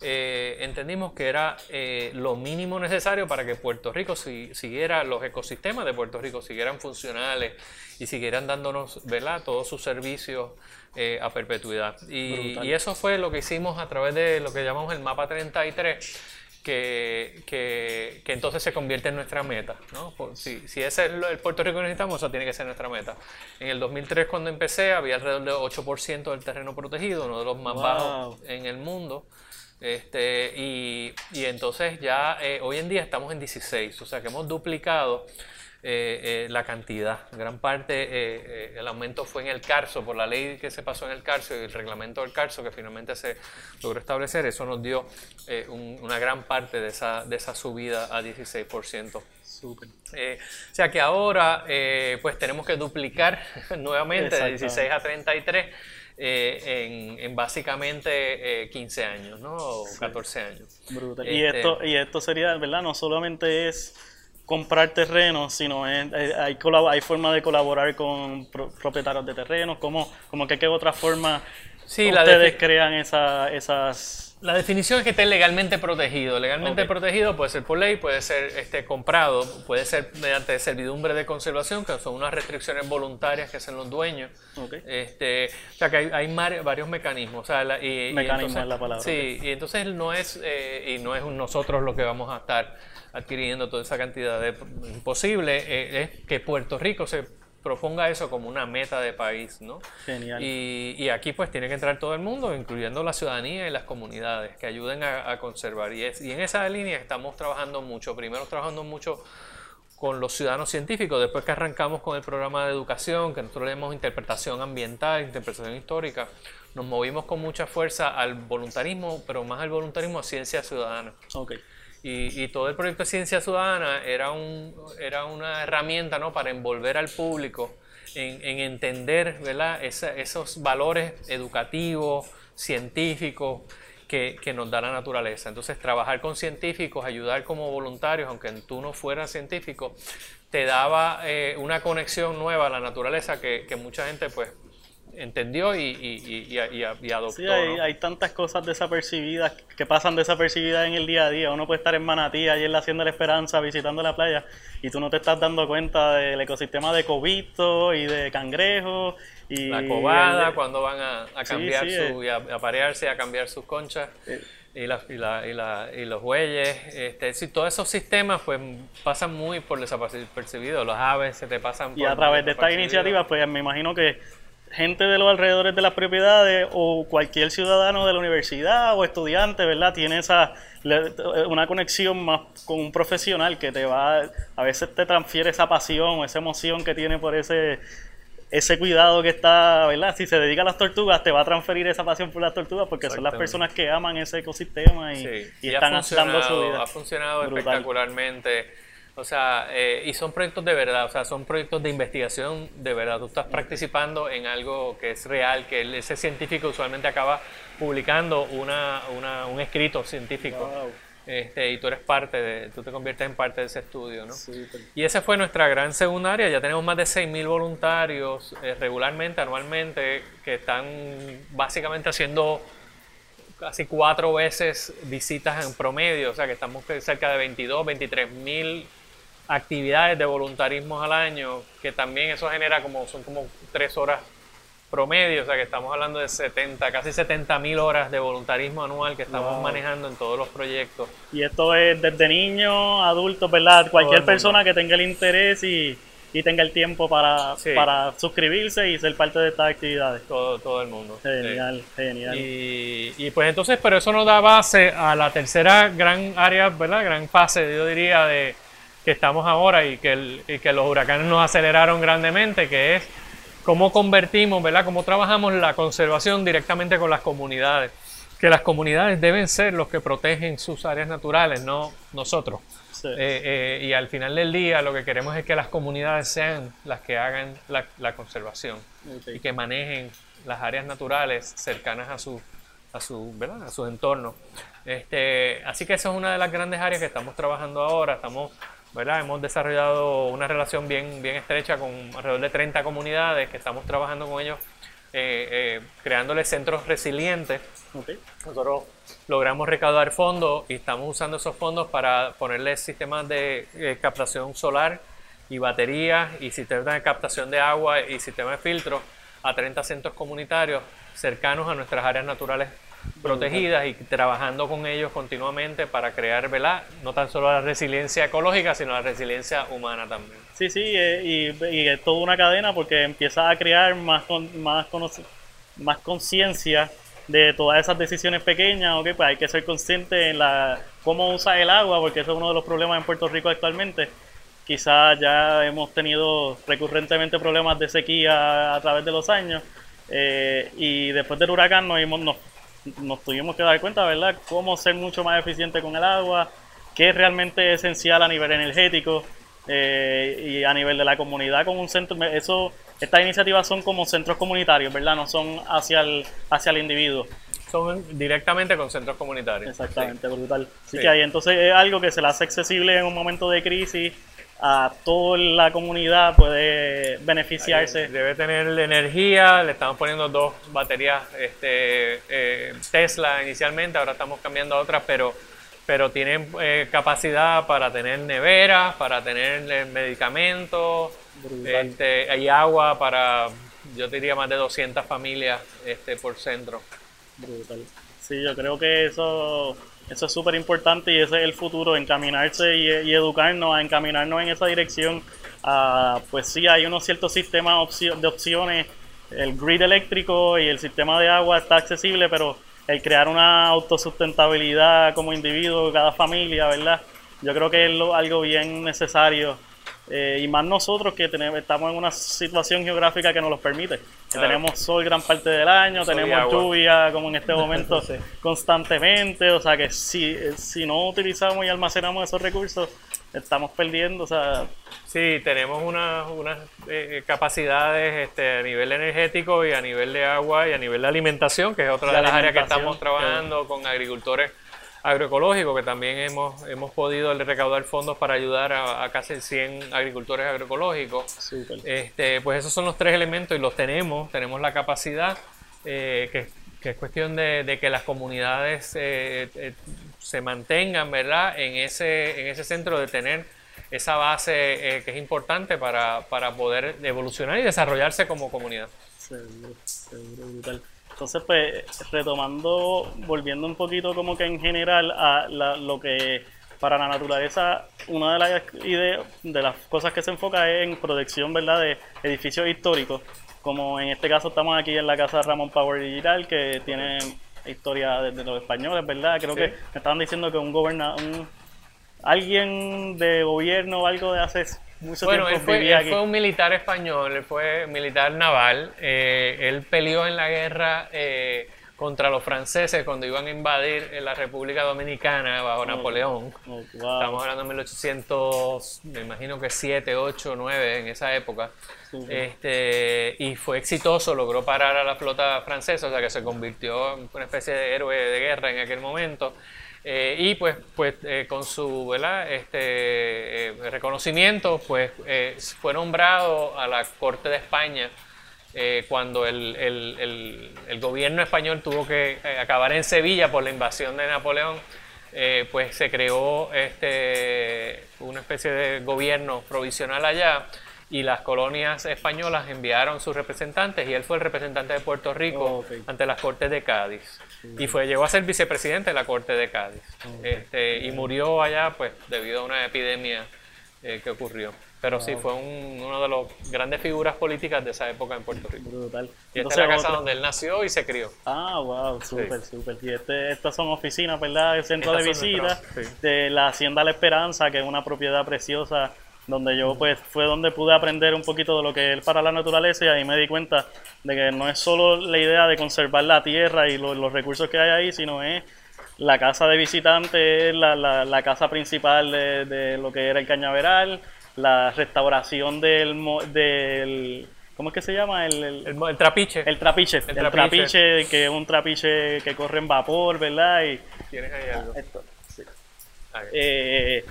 [0.00, 5.84] eh, entendimos que era eh, lo mínimo necesario para que Puerto Rico siguiera, los ecosistemas
[5.84, 7.54] de Puerto Rico siguieran funcionales
[7.98, 9.42] y siguieran dándonos ¿verdad?
[9.44, 10.50] todos sus servicios
[10.96, 11.96] eh, a perpetuidad.
[12.08, 15.26] Y, y, eso fue lo que hicimos a través de lo que llamamos el mapa
[15.28, 16.43] 33.
[16.64, 19.76] Que, que, que entonces se convierte en nuestra meta.
[19.92, 20.14] ¿no?
[20.34, 23.16] Si, si ese es el Puerto Rico que necesitamos, eso tiene que ser nuestra meta.
[23.60, 27.58] En el 2003, cuando empecé, había alrededor del 8% del terreno protegido, uno de los
[27.58, 29.26] más bajos en el mundo.
[29.80, 34.28] Este, y, y entonces ya eh, hoy en día estamos en 16, o sea que
[34.28, 35.26] hemos duplicado
[35.86, 37.20] eh, eh, la cantidad.
[37.32, 41.12] Gran parte, el aumento fue en el CARSO, por la ley que se pasó en
[41.12, 43.36] el CARSO y el reglamento del CARSO que finalmente se
[43.82, 45.06] logró establecer, eso nos dio
[45.68, 49.22] una gran parte de esa, de esa subida a 16%.
[49.44, 49.88] Súper.
[49.88, 51.64] o sea que ahora
[52.20, 53.40] pues tenemos que duplicar
[53.78, 55.66] nuevamente de 16 a 33
[56.16, 59.56] eh, en, básicamente 15 eh, años, ¿no?
[59.56, 60.80] O 14 años.
[60.90, 61.26] Brutal.
[61.26, 62.82] y, este esto, y esto sería, ¿verdad?
[62.82, 63.94] No solamente es
[64.46, 66.58] comprar terrenos, sino es, eh, hay,
[66.90, 71.42] hay forma de colaborar con propietarios de terrenos, como, como que qué otra forma
[71.84, 76.38] ustedes crean esa, esas la definición es que esté legalmente protegido.
[76.38, 81.24] Legalmente protegido puede ser por ley, puede ser este, comprado, puede ser mediante servidumbre de
[81.24, 84.30] conservación, que son unas restricciones voluntarias que hacen los dueños.
[84.86, 87.48] Este, o sea que hay, varios mecanismos.
[87.80, 89.02] y, Mecanismo es la palabra.
[89.02, 92.76] Sí, y entonces no es, eh, y no es nosotros lo que vamos a estar
[93.14, 94.54] adquiriendo toda esa cantidad de
[94.88, 97.24] imposible, eh, es que Puerto Rico se
[97.62, 99.80] proponga eso como una meta de país, ¿no?
[100.04, 100.42] Genial.
[100.42, 104.56] Y, aquí pues tiene que entrar todo el mundo, incluyendo la ciudadanía y las comunidades,
[104.56, 105.92] que ayuden a, conservar.
[105.94, 109.24] Y, y en esa línea estamos trabajando mucho, primero trabajando mucho
[109.96, 113.94] con los ciudadanos científicos, después que arrancamos con el programa de educación, que nosotros leemos
[113.94, 116.28] interpretación ambiental, interpretación histórica,
[116.74, 121.14] nos movimos con mucha fuerza al voluntarismo, pero más al voluntarismo a ciencia ciudadana.
[121.32, 121.58] Okay.
[122.06, 126.34] Y, todo el proyecto de Ciencia Ciudadana era, un, era una herramienta ¿no?
[126.34, 127.74] para envolver al público
[128.14, 129.82] en, entender ¿verdad?
[129.82, 133.62] esos valores educativos, científicos
[134.06, 135.48] que, nos da la naturaleza.
[135.48, 139.96] Entonces, trabajar con científicos, ayudar como voluntarios, aunque tú no fueras científico,
[140.50, 144.50] te daba eh, una conexión nueva a la naturaleza que mucha gente pues
[145.18, 146.58] entendió y, y,
[147.00, 147.36] y, adoptó.
[147.36, 151.50] Sí, hay, tantas cosas desapercibidas que pasan desapercibidas en el día a día.
[151.50, 154.44] Uno puede estar en Manatí, allí en la Hacienda de la Esperanza, visitando la playa,
[154.82, 159.14] y tú no te estás dando cuenta del ecosistema de cobito y de cangrejos.
[159.48, 162.26] Y la cobada, cuando van a, cambiar su, eh.
[162.26, 164.08] y a, aparearse, a cambiar sus conchas.
[164.26, 164.40] Eh.
[164.76, 168.58] Y, la, y, la, y, los bueyes, este, sí, todos esos sistemas pues
[169.04, 172.72] pasan muy por desapercibidos, los aves se te pasan por Y a través de esta
[172.72, 174.18] iniciativa pues me imagino que
[174.74, 179.64] gente de los alrededores de las propiedades o cualquier ciudadano de la universidad o estudiante,
[179.64, 179.94] ¿verdad?
[179.94, 180.54] Tiene esa
[181.48, 184.22] una conexión más con un profesional que te va
[184.54, 187.78] a veces te transfiere esa pasión o esa emoción que tiene por ese
[188.50, 190.14] ese cuidado que está, ¿verdad?
[190.16, 192.86] Si se dedica a las tortugas, te va a transferir esa pasión por las tortugas
[192.88, 196.82] porque son las personas que aman ese ecosistema y, están dando su vida.
[196.82, 198.72] Ha funcionado espectacularmente
[199.16, 202.94] o sea, eh, y son proyectos de verdad, o sea, son proyectos de investigación de
[202.94, 203.20] verdad.
[203.20, 207.40] Tú estás participando en algo que es real, que ese científico usualmente acaba
[207.78, 210.68] publicando una, una, un escrito científico.
[211.26, 214.34] Este, y tú eres parte de, tú te conviertes en parte de ese estudio, ¿no?
[214.94, 219.40] Y esa fue nuestra gran segunda área, ya tenemos más de 6.000 voluntarios eh, regularmente,
[219.40, 220.84] anualmente, que están
[221.52, 222.60] básicamente haciendo
[223.58, 228.86] casi cuatro veces visitas en promedio, o sea que estamos cerca de 22, 23 mil
[229.48, 234.20] actividades de voluntarismo al año, que también eso genera como, son como tres horas
[234.94, 239.16] promedio, o sea que estamos hablando de 70, casi 70 mil horas de voluntarismo anual
[239.16, 241.08] que estamos manejando en todos los proyectos.
[241.32, 243.90] Y esto es desde niños, adultos, ¿verdad?
[243.90, 245.98] Cualquier persona que tenga el interés y,
[246.32, 250.22] y tenga el tiempo para, para suscribirse y ser parte de estas actividades.
[250.28, 251.18] Todo, todo el mundo.
[251.20, 252.38] Genial, genial.
[252.38, 257.04] Y, y, pues entonces, pero eso nos da base a la tercera gran área, ¿verdad?
[257.04, 258.54] Gran fase, yo diría, de
[259.04, 263.08] que estamos ahora y que, y que los huracanes nos aceleraron grandemente, que es
[263.62, 264.84] cómo convertimos, ¿verdad?
[264.84, 267.92] Cómo trabajamos la conservación directamente con las comunidades.
[268.38, 272.60] Que las comunidades deben ser los que protegen sus áreas naturales, no nosotros.
[273.04, 276.72] Eh, eh, y al final del día lo que queremos es que las comunidades sean
[276.84, 278.78] las que hagan la, conservación
[279.26, 280.10] y que manejen
[280.46, 282.40] las áreas naturales cercanas a, su,
[282.92, 283.62] a su, ¿verdad?
[283.64, 284.34] a su entorno.
[284.84, 288.14] Este, así que esa es una de las grandes áreas que estamos trabajando ahora.
[288.14, 288.52] Estamos,
[288.94, 289.20] ¿verdad?
[289.20, 294.26] Hemos desarrollado una relación bien, bien estrecha con alrededor de 30 comunidades que estamos trabajando
[294.28, 294.58] con ellos,
[295.12, 297.60] eh, eh, creándoles centros resilientes.
[298.46, 298.84] Nosotros
[299.26, 305.00] logramos recaudar fondos y estamos usando esos fondos para ponerles sistemas de eh, captación solar
[305.50, 309.02] y baterías y sistemas de captación de agua y sistemas de filtro
[309.42, 310.82] a 30 centros comunitarios
[311.14, 312.68] cercanos a nuestras áreas naturales
[313.24, 316.82] protegidas y trabajando con ellos continuamente para crear, ¿verdad?
[317.02, 320.38] No tan solo la resiliencia ecológica, sino la resiliencia humana también.
[320.52, 324.86] Sí, sí, eh, y, y, es toda una cadena porque empieza a crear más, más,
[325.78, 326.90] más conciencia
[327.26, 331.58] de todas esas decisiones pequeñas, ok, pues hay que ser consciente en la cómo usa
[331.58, 334.10] el agua, porque eso es uno de los problemas en Puerto Rico actualmente.
[334.66, 339.62] Quizás ya hemos tenido recurrentemente problemas de sequía a través de los años
[340.10, 342.36] eh, y después del huracán nos, nos,
[343.00, 346.50] nos, tuvimos que dar cuenta, ¿verdad?, cómo ser mucho más eficiente con el agua,
[346.94, 349.24] qué es realmente esencial a nivel energético
[349.66, 352.22] eh, y a nivel de la comunidad con un centro.
[352.24, 357.26] Eso, estas iniciativas son como centros comunitarios, ¿verdad?, no son hacia el, hacia el individuo
[357.74, 359.70] son directamente con centros comunitarios.
[359.70, 360.68] Exactamente, brutal.
[360.86, 363.64] Así que ahí entonces es algo que se le hace accesible en un momento de
[363.64, 364.12] crisis
[364.66, 368.08] a toda la comunidad puede beneficiarse.
[368.08, 374.76] Debe tener energía, le estamos poniendo dos baterías este, eh, Tesla inicialmente, ahora estamos cambiando
[374.76, 375.34] a otras, pero,
[375.84, 381.12] pero tienen eh, capacidad para tener neveras, para tener eh, medicamentos,
[381.66, 383.48] este, hay agua para,
[383.94, 386.80] yo diría, más de 200 familias este, por centro.
[387.36, 387.84] Brutal.
[388.18, 389.76] Sí, yo creo que eso
[390.10, 394.48] eso es súper importante y ese es el futuro, encaminarse y, educarnos, a encaminarnos en
[394.50, 395.22] esa dirección.
[395.64, 398.86] Uh, pues sí, hay unos ciertos sistemas de opciones,
[399.30, 405.14] el grid eléctrico y el sistema de agua está accesible, pero el crear una autosustentabilidad
[405.14, 407.00] como individuo, cada familia, ¿verdad?
[407.40, 409.56] Yo creo que es algo bien necesario
[410.10, 414.00] eh, y más nosotros que tenemos, estamos en una situación geográfica que nos lo permite.
[414.30, 418.02] Que tenemos sol gran parte del año, tenemos lluvia como en este momento
[418.40, 419.50] constantemente.
[419.50, 422.90] O sea que si, si no utilizamos y almacenamos esos recursos,
[423.32, 424.24] estamos perdiendo.
[424.24, 424.66] O sea,
[425.06, 430.68] sí, tenemos unas una, eh, capacidades este, a nivel energético y a nivel de agua
[430.68, 433.86] y a nivel de alimentación, que es otra de, las áreas que estamos trabajando con
[433.86, 434.52] agricultores
[435.04, 441.52] agroecológico, que también hemos, hemos podido recaudar fondos para ayudar a, casi 100 agricultores agroecológicos.
[441.84, 445.36] Este, pues esos son los tres elementos y los tenemos, tenemos la capacidad,
[445.84, 449.74] eh, que, es cuestión de, que las comunidades eh, eh,
[450.18, 451.58] se mantengan ¿verdad?
[451.58, 453.44] En, ese, en ese centro de tener
[453.90, 458.88] esa base que es importante para, para, poder evolucionar y desarrollarse como comunidad.
[459.18, 460.82] Seguro, seguro, brutal.
[461.14, 466.44] Entonces, pues, retomando, volviendo un poquito como que en general a lo que
[466.80, 470.96] para la naturaleza, una de las ideas, de las cosas que se enfoca es en
[470.96, 473.22] protección, ¿verdad?, de edificios históricos,
[473.62, 477.18] como en este caso estamos aquí en la casa de Ramón Power Digital, que tiene
[477.64, 479.38] historia desde los españoles, ¿verdad?
[479.40, 481.46] Creo que me estaban diciendo que un gobernador,
[482.22, 484.66] alguien de gobierno o algo de hace
[485.00, 488.92] bueno, él fue, un militar español, él fue militar naval.
[489.00, 494.34] Eh, él peleó en la guerra eh, contra los franceses cuando iban a invadir la
[494.34, 496.54] República Dominicana bajo oh, Napoleón.
[496.66, 501.70] Oh, Estamos hablando de 1800, me imagino que 7, 8, 9 en esa época.
[502.28, 507.18] Este, y fue exitoso, logró parar a la flota francesa, o sea que se convirtió
[507.18, 509.54] en una especie de héroe de guerra en aquel momento.
[510.06, 512.52] Eh, y pues, pues eh, con su ¿verdad?
[512.52, 515.12] Este, eh, reconocimiento pues,
[515.80, 518.10] fue nombrado a la Corte de España
[519.08, 524.26] cuando el, el, el, gobierno español tuvo que acabar en Sevilla por la invasión de
[524.26, 524.80] Napoleón.
[525.70, 530.66] pues se creó este, una especie de gobierno provisional allá
[531.08, 535.84] y las colonias españolas enviaron sus representantes y él fue el representante de Puerto Rico
[535.88, 537.40] oh, ante las Cortes de Cádiz.
[537.78, 540.02] Y fue, llegó a ser vicepresidente de la Corte de Cádiz.
[540.42, 543.46] este, y murió allá pues debido a una epidemia
[544.02, 544.72] eh, que ocurrió.
[545.00, 548.68] Pero sí, fue un, uno de los grandes figuras políticas de esa época en Puerto
[548.68, 548.88] Rico.
[548.88, 549.28] Brutal.
[549.52, 551.30] Y esta es la casa donde él nació y se crió.
[551.44, 552.96] Ah, wow, súper, súper.
[553.02, 554.78] Y este, estas son oficinas, ¿verdad?
[554.78, 555.82] El centro de visita
[556.22, 559.12] de la Hacienda La Esperanza, que es una propiedad preciosa
[559.46, 562.52] donde yo pues fue donde pude aprender un poquito de lo que es para la
[562.52, 563.86] naturaleza y ahí me di cuenta
[564.22, 567.78] de que no es solo la idea de conservar la tierra y los recursos que
[567.78, 568.62] hay ahí, sino es
[569.18, 574.20] la casa de visitantes, la, la, casa principal de, de, lo que era el cañaveral,
[574.56, 576.20] la restauración del,
[576.52, 578.46] del ¿Cómo es que se llama?
[578.46, 579.62] El, el, el, trapiche.
[579.66, 580.18] El trapiche.
[580.28, 581.26] El, trapiche.
[581.26, 583.82] que es un trapiche que corre en vapor, ¿verdad?
[583.84, 584.94] Y, Tienes ahí algo.
[584.94, 585.62] Esto, sí.
[586.52, 587.24] eh,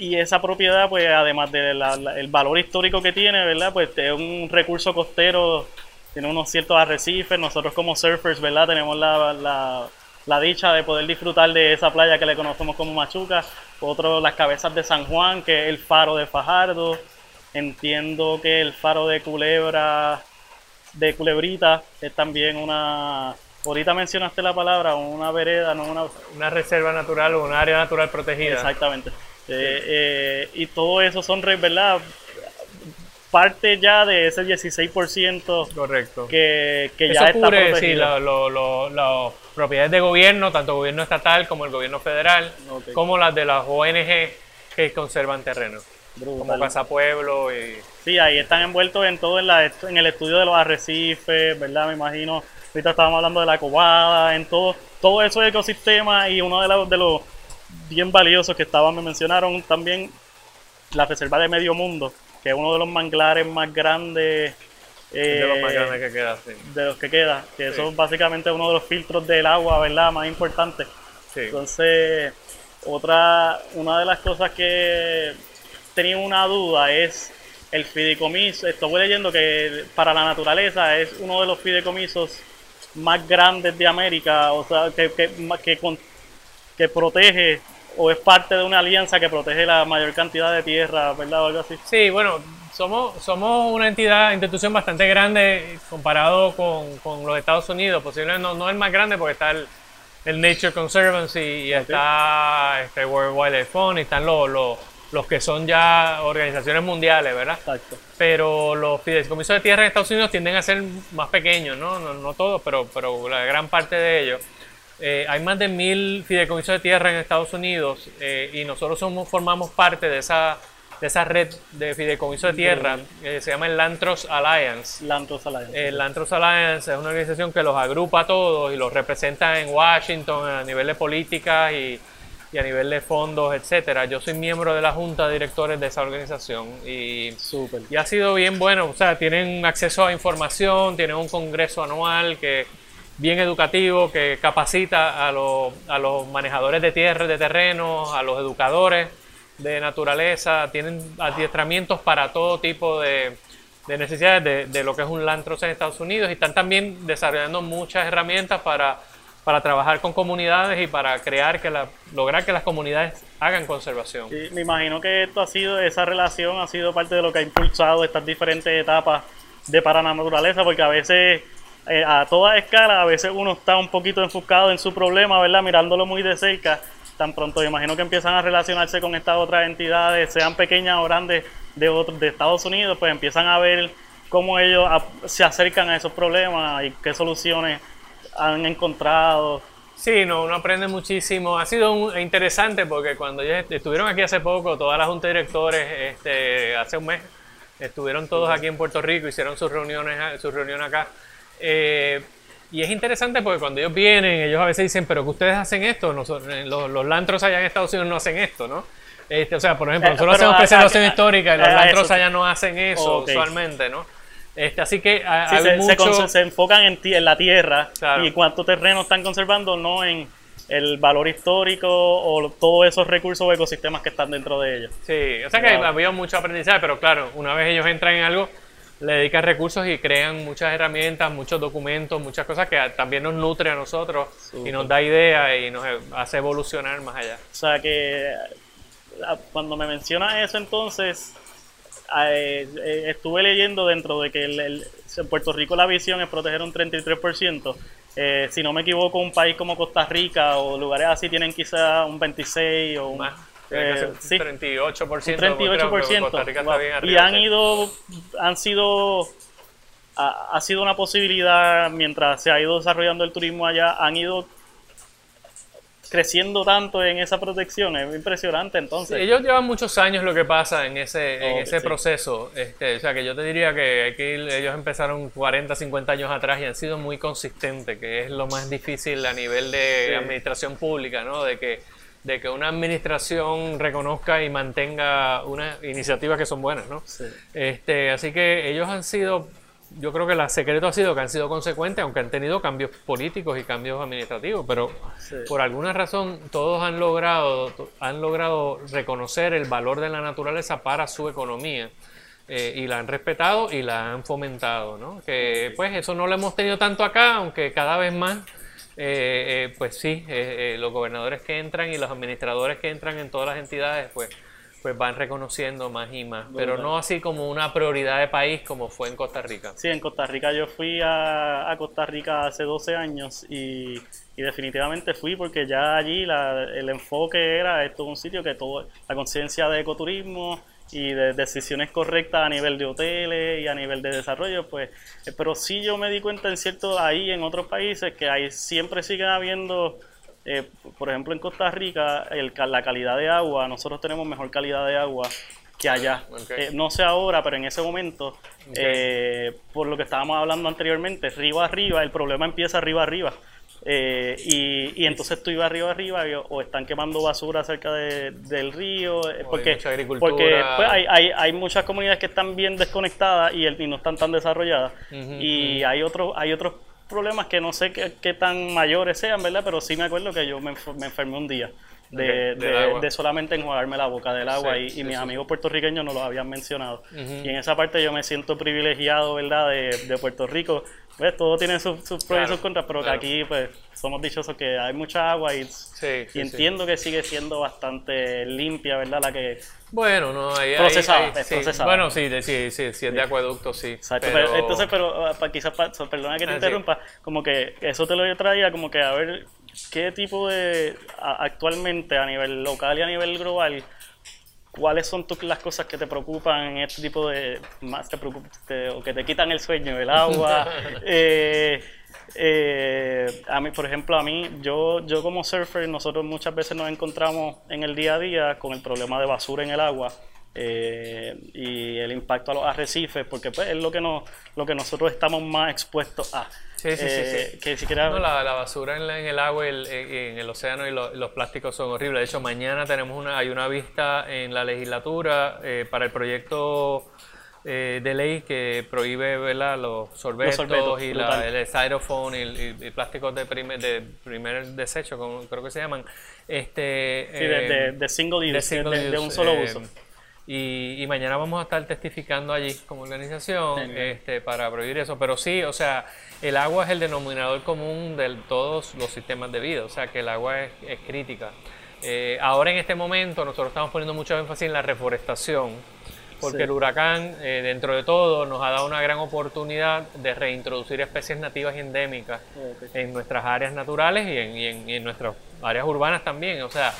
[0.00, 1.80] y esa propiedad, pues además del
[2.16, 3.72] el valor histórico que tiene, ¿verdad?
[3.72, 5.66] Pues es un recurso costero,
[6.12, 7.38] tiene unos ciertos arrecifes.
[7.38, 8.66] Nosotros como surfers, ¿verdad?
[8.66, 9.86] Tenemos la, la,
[10.26, 13.44] la dicha de poder disfrutar de esa playa que le conocemos como Machuca.
[13.80, 16.98] Otro, las cabezas de San Juan, que es el faro de Fajardo.
[17.54, 20.22] Entiendo que el faro de Culebra,
[20.94, 23.34] de Culebrita, es también una
[23.66, 26.04] Ahorita mencionaste la palabra, una vereda, no una...
[26.34, 28.54] Una reserva natural o un área natural protegida.
[28.54, 29.10] Exactamente.
[29.50, 31.98] Eh, eh, y todo eso son, ¿verdad?
[33.30, 36.26] Parte ya de ese 16% Correcto.
[36.26, 37.78] que, que ya está protegido.
[37.78, 42.52] Sí, las propiedades de gobierno, tanto gobierno estatal como el gobierno federal,
[42.92, 44.30] como las de las ONG
[44.74, 45.80] que conservan terreno.
[46.18, 47.76] Como Casa Pueblo y...
[48.04, 51.86] Sí, ahí están envueltos en todo en, la, en el estudio de los arrecifes, ¿verdad?
[51.86, 52.42] Me imagino,
[52.74, 56.90] ahorita estábamos hablando de la cobada, en todo, todo eso ecosistema y uno de, los
[56.90, 57.20] de los
[57.88, 60.10] bien valiosos que estaban, me mencionaron también
[60.92, 64.54] la Reserva de Medio Mundo, que es uno de los manglares más grandes.
[65.10, 66.52] de los más grandes que queda, sí.
[66.74, 70.12] De los que queda, que eso es básicamente uno de los filtros del agua, ¿verdad?
[70.12, 70.86] Más importante.
[71.34, 72.32] Entonces,
[72.86, 75.32] otra, una de las cosas que
[75.94, 77.32] tenía una duda es
[77.70, 78.66] el fideicomiso.
[78.66, 82.40] Estoy leyendo que para la naturaleza es uno de los fideicomisos
[82.94, 85.30] más grandes de América, o sea, que, que,
[85.62, 85.78] que,
[86.80, 87.60] que protege
[87.98, 91.42] o es parte de una alianza que protege la mayor cantidad de tierra, ¿verdad?
[91.42, 91.76] O algo así.
[91.84, 92.38] Sí, bueno,
[92.72, 98.02] somos, somos una entidad, institución bastante grande comparado con, con los Estados Unidos.
[98.02, 99.66] Posiblemente no, no el más grande porque está el,
[100.24, 104.78] el Nature Conservancy y está este World Wildlife Fund y están los, los,
[105.12, 107.58] los, que son ya organizaciones mundiales, ¿verdad?
[107.58, 107.98] Exacto.
[108.16, 111.98] Pero los fideicomisos de tierra en Estados Unidos tienden a ser más pequeños, ¿no?
[111.98, 114.40] No, no todos, pero, pero la gran parte de ellos.
[115.00, 119.28] Eh, hay más de mil fideicomisos de tierra en Estados Unidos eh, y nosotros somos,
[119.28, 120.58] formamos parte de esa,
[121.00, 125.04] de esa red de fideicomisos de tierra que se llama el Lantros Alliance.
[125.04, 125.88] Lantros Alliance.
[125.88, 129.70] El Lantros Alliance es una organización que los agrupa a todos y los representa en
[129.70, 131.98] Washington a nivel de política y,
[132.52, 134.04] y a nivel de fondos, etcétera.
[134.06, 137.82] Yo soy miembro de la junta de directores de esa organización y, Super.
[137.88, 138.86] y ha sido bien bueno.
[138.90, 142.66] O sea, tienen acceso a información, tienen un congreso anual que
[143.20, 148.38] bien educativo que capacita a, los, a los manejadores de tierra, de terrenos, a los
[148.38, 149.08] educadores
[149.58, 153.36] de naturaleza, tienen adiestramientos para todo tipo de,
[153.86, 157.06] de necesidades de, de, lo que es un Lantros en Estados Unidos y están también
[157.06, 159.00] desarrollando muchas herramientas para,
[159.44, 164.30] para trabajar con comunidades y para crear que la, lograr que las comunidades hagan conservación.
[164.30, 167.40] Sí, me imagino que esto ha sido, esa relación ha sido parte de lo que
[167.40, 169.24] ha impulsado estas diferentes etapas
[169.66, 171.42] de para la naturaleza, porque a veces
[171.90, 175.62] eh, a toda escala, a veces uno está un poquito enfocado en su problema, ¿verdad?
[175.62, 176.80] Mirándolo muy de cerca.
[177.16, 181.44] Tan pronto, imagino que empiezan a relacionarse con estas otras entidades, sean pequeñas o grandes,
[181.74, 183.90] de, otros, de Estados Unidos, pues empiezan a ver
[184.28, 184.88] cómo ellos
[185.24, 187.80] se acercan a esos problemas y qué soluciones
[188.38, 189.60] han encontrado.
[189.96, 191.58] Sí, no, uno aprende muchísimo.
[191.58, 196.14] Ha sido interesante porque cuando ya estuvieron aquí hace poco, toda la junta de directores,
[196.14, 197.20] este, hace un mes,
[197.78, 201.08] estuvieron todos aquí en Puerto Rico, hicieron sus reuniones, su reunión acá.
[201.60, 202.22] Eh,
[202.72, 205.82] y es interesante porque cuando ellos vienen, ellos a veces dicen, pero que ustedes hacen
[205.82, 208.84] esto, nosotros, eh, los, los, lantros allá en Estados Unidos no hacen esto, ¿no?
[209.28, 212.46] Este, o sea, por ejemplo, eh, nosotros hacemos preservación histórica y los lantros allá no
[212.46, 214.06] hacen eso usualmente, ¿no?
[214.54, 216.28] Este, así que hay se, mucho...
[216.28, 217.90] se, enfocan en, en la tierra
[218.22, 220.28] y cuánto terreno están conservando, no en
[220.68, 224.92] el valor histórico o todos esos recursos o ecosistemas que están dentro de ellos.
[225.02, 228.48] Sí, o sea que había mucho aprendizaje, pero claro, una vez ellos entran en algo,
[229.00, 233.70] le dedican recursos y crean muchas herramientas, muchos documentos, muchas cosas que también nos nutre
[233.70, 237.38] a nosotros y nos da ideas y nos hace evolucionar más allá.
[237.50, 238.34] O sea que
[239.52, 241.34] cuando me mencionas eso entonces,
[242.26, 244.86] eh, eh, estuve leyendo dentro de que el,
[245.16, 247.76] en Puerto Rico la visión es proteger un 33%.
[248.16, 252.04] Eh, si no me equivoco, un país como Costa Rica o lugares así tienen quizá
[252.04, 253.18] un 26 o un...
[253.18, 253.49] Más.
[253.70, 255.36] Eh, sí, 38%.
[255.36, 257.04] 38%.
[257.04, 257.90] y han ido,
[258.38, 259.28] han sido,
[260.16, 264.46] ha, ha, sido una posibilidad mientras se ha ido desarrollando el turismo allá, han ido
[266.10, 269.16] creciendo tanto en esa protección, es impresionante entonces.
[269.18, 271.86] ellos llevan muchos años lo que pasa en ese, en ese sí.
[271.86, 276.30] proceso, este, o sea que yo te diría que aquí ellos empezaron 40, 50 años
[276.30, 280.76] atrás y han sido muy consistentes, que es lo más difícil a nivel de administración
[280.76, 281.44] pública, ¿no?
[281.44, 281.80] De que
[282.24, 287.02] de que una administración reconozca y mantenga unas iniciativas que son buenas, ¿no?
[287.54, 289.48] Este, así que ellos han sido,
[289.98, 292.90] yo creo que el secreto ha sido que han sido consecuentes, aunque han tenido cambios
[293.06, 294.90] políticos y cambios administrativos, pero
[295.48, 301.06] por alguna razón todos han logrado, han logrado reconocer el valor de la naturaleza para
[301.06, 301.90] su economía.
[302.52, 305.22] Eh, y la han respetado y la han fomentado, ¿no?
[305.24, 308.38] Que pues eso no lo hemos tenido tanto acá, aunque cada vez más
[308.96, 313.30] eh, eh, pues sí, eh, los gobernadores que entran y los administradores que entran en
[313.30, 314.30] todas las entidades, pues,
[314.82, 318.88] pues van reconociendo más y más, pero no así como una prioridad de país como
[318.88, 319.72] fue en Costa Rica.
[319.76, 323.94] Sí, en Costa Rica yo fui a, Costa Rica hace 12 años y,
[324.36, 328.88] y definitivamente fui porque ya allí el enfoque era esto es un sitio que todo,
[329.06, 330.60] la conciencia de ecoturismo,
[330.92, 334.90] y de decisiones correctas a nivel de hoteles y a nivel de desarrollo, pues,
[335.26, 338.50] eh, pero sí yo me di cuenta en cierto, ahí en otros países que ahí
[338.50, 339.98] siempre sigue habiendo,
[340.44, 340.64] eh,
[340.98, 344.96] por ejemplo en Costa Rica, el, la calidad de agua, nosotros tenemos mejor calidad de
[344.96, 345.28] agua
[345.78, 346.24] que allá.
[346.56, 348.36] Eh, no sé ahora, pero en ese momento,
[349.72, 353.32] por lo que estábamos hablando anteriormente, arriba arriba, el problema empieza arriba arriba.
[353.82, 359.22] Eh, y, y, entonces tú ibas arriba arriba o están quemando basura cerca del río
[359.48, 359.78] porque,
[360.18, 363.96] porque pues, hay, hay, hay, muchas comunidades que están bien desconectadas y, el, y no
[363.96, 366.74] están tan desarrolladas y hay otros hay otros
[367.08, 370.60] problemas que no sé qué, tan mayores sean verdad pero sí me acuerdo que yo
[370.60, 371.70] me, me enfermé un día
[372.10, 376.22] de, de, solamente enjuagarme la boca del agua y, y mis amigos puertorriqueños nos lo
[376.22, 377.02] habían mencionado.
[377.14, 379.68] Y en esa parte yo me siento privilegiado, ¿verdad?
[379.68, 380.84] De, de Puerto Rico.
[381.20, 384.78] Pues todo tiene sus, pros y sus contras, pero que aquí pues somos dichosos que
[384.78, 385.68] hay mucha agua y,
[386.32, 389.20] y entiendo que sigue siendo bastante limpia, ¿verdad?
[389.22, 389.60] La que...
[389.90, 390.76] Bueno, no, hay...
[390.76, 391.30] Procesada,
[391.84, 393.88] Bueno, sí, sí, sí, sí, es de acueducto, sí.
[393.88, 394.56] Exacto, pero...
[394.56, 395.74] entonces, pero ah, quizás,
[396.08, 399.44] perdona que te ah, interrumpa, como que eso te lo traía como que a ver
[399.90, 403.82] ¿qué tipo de, actualmente a nivel local y a nivel global,
[404.80, 409.12] cuáles son las cosas que te preocupan en este tipo de, más te, o que
[409.12, 410.66] te quitan el sueño, el agua?
[411.04, 411.84] eh,
[412.34, 416.88] eh, a mí, por ejemplo, a mí, yo, yo como surfer, nosotros muchas veces nos
[416.88, 420.12] encontramos en el día a día con el problema de basura en el agua.
[420.52, 424.24] Eh, y el impacto a los arrecifes, porque pues, es lo que, nos,
[424.56, 426.48] lo que nosotros estamos más expuestos a.
[426.74, 427.58] Sí, sí, sí, sí.
[427.58, 428.08] Que siquiera...
[428.08, 431.30] no, la, la, basura en, en, el agua y el, en el océano y los
[431.32, 432.20] plásticos son horribles.
[432.20, 437.12] De hecho, mañana tenemos una, hay una vista en la legislatura eh, para el proyecto
[437.66, 439.78] eh, de ley que prohíbe ¿verdad?
[439.78, 445.42] los sorbetos, y la, el styrofoam y, y, plásticos de primer, de primer desecho, como
[445.42, 446.02] creo que se llaman.
[446.48, 449.82] Este, sí, de, de, single use, de, un solo uso.
[450.52, 455.16] Y, mañana vamos a estar testificando allí como organización este, para prohibir eso.
[455.16, 456.06] Pero sí, o sea,
[456.42, 460.18] el agua es el denominador común de todos los sistemas de vida, o sea que
[460.18, 461.52] el agua es, crítica.
[462.02, 465.70] Eh, ahora en este momento nosotros estamos poniendo mucho énfasis en la reforestación,
[466.40, 471.00] porque el huracán, eh, dentro de todo, nos ha dado una gran oportunidad de reintroducir
[471.00, 472.40] especies nativas y endémicas
[472.92, 476.60] en nuestras áreas naturales y en, y en, y en nuestras áreas urbanas también.
[476.62, 476.92] O sea,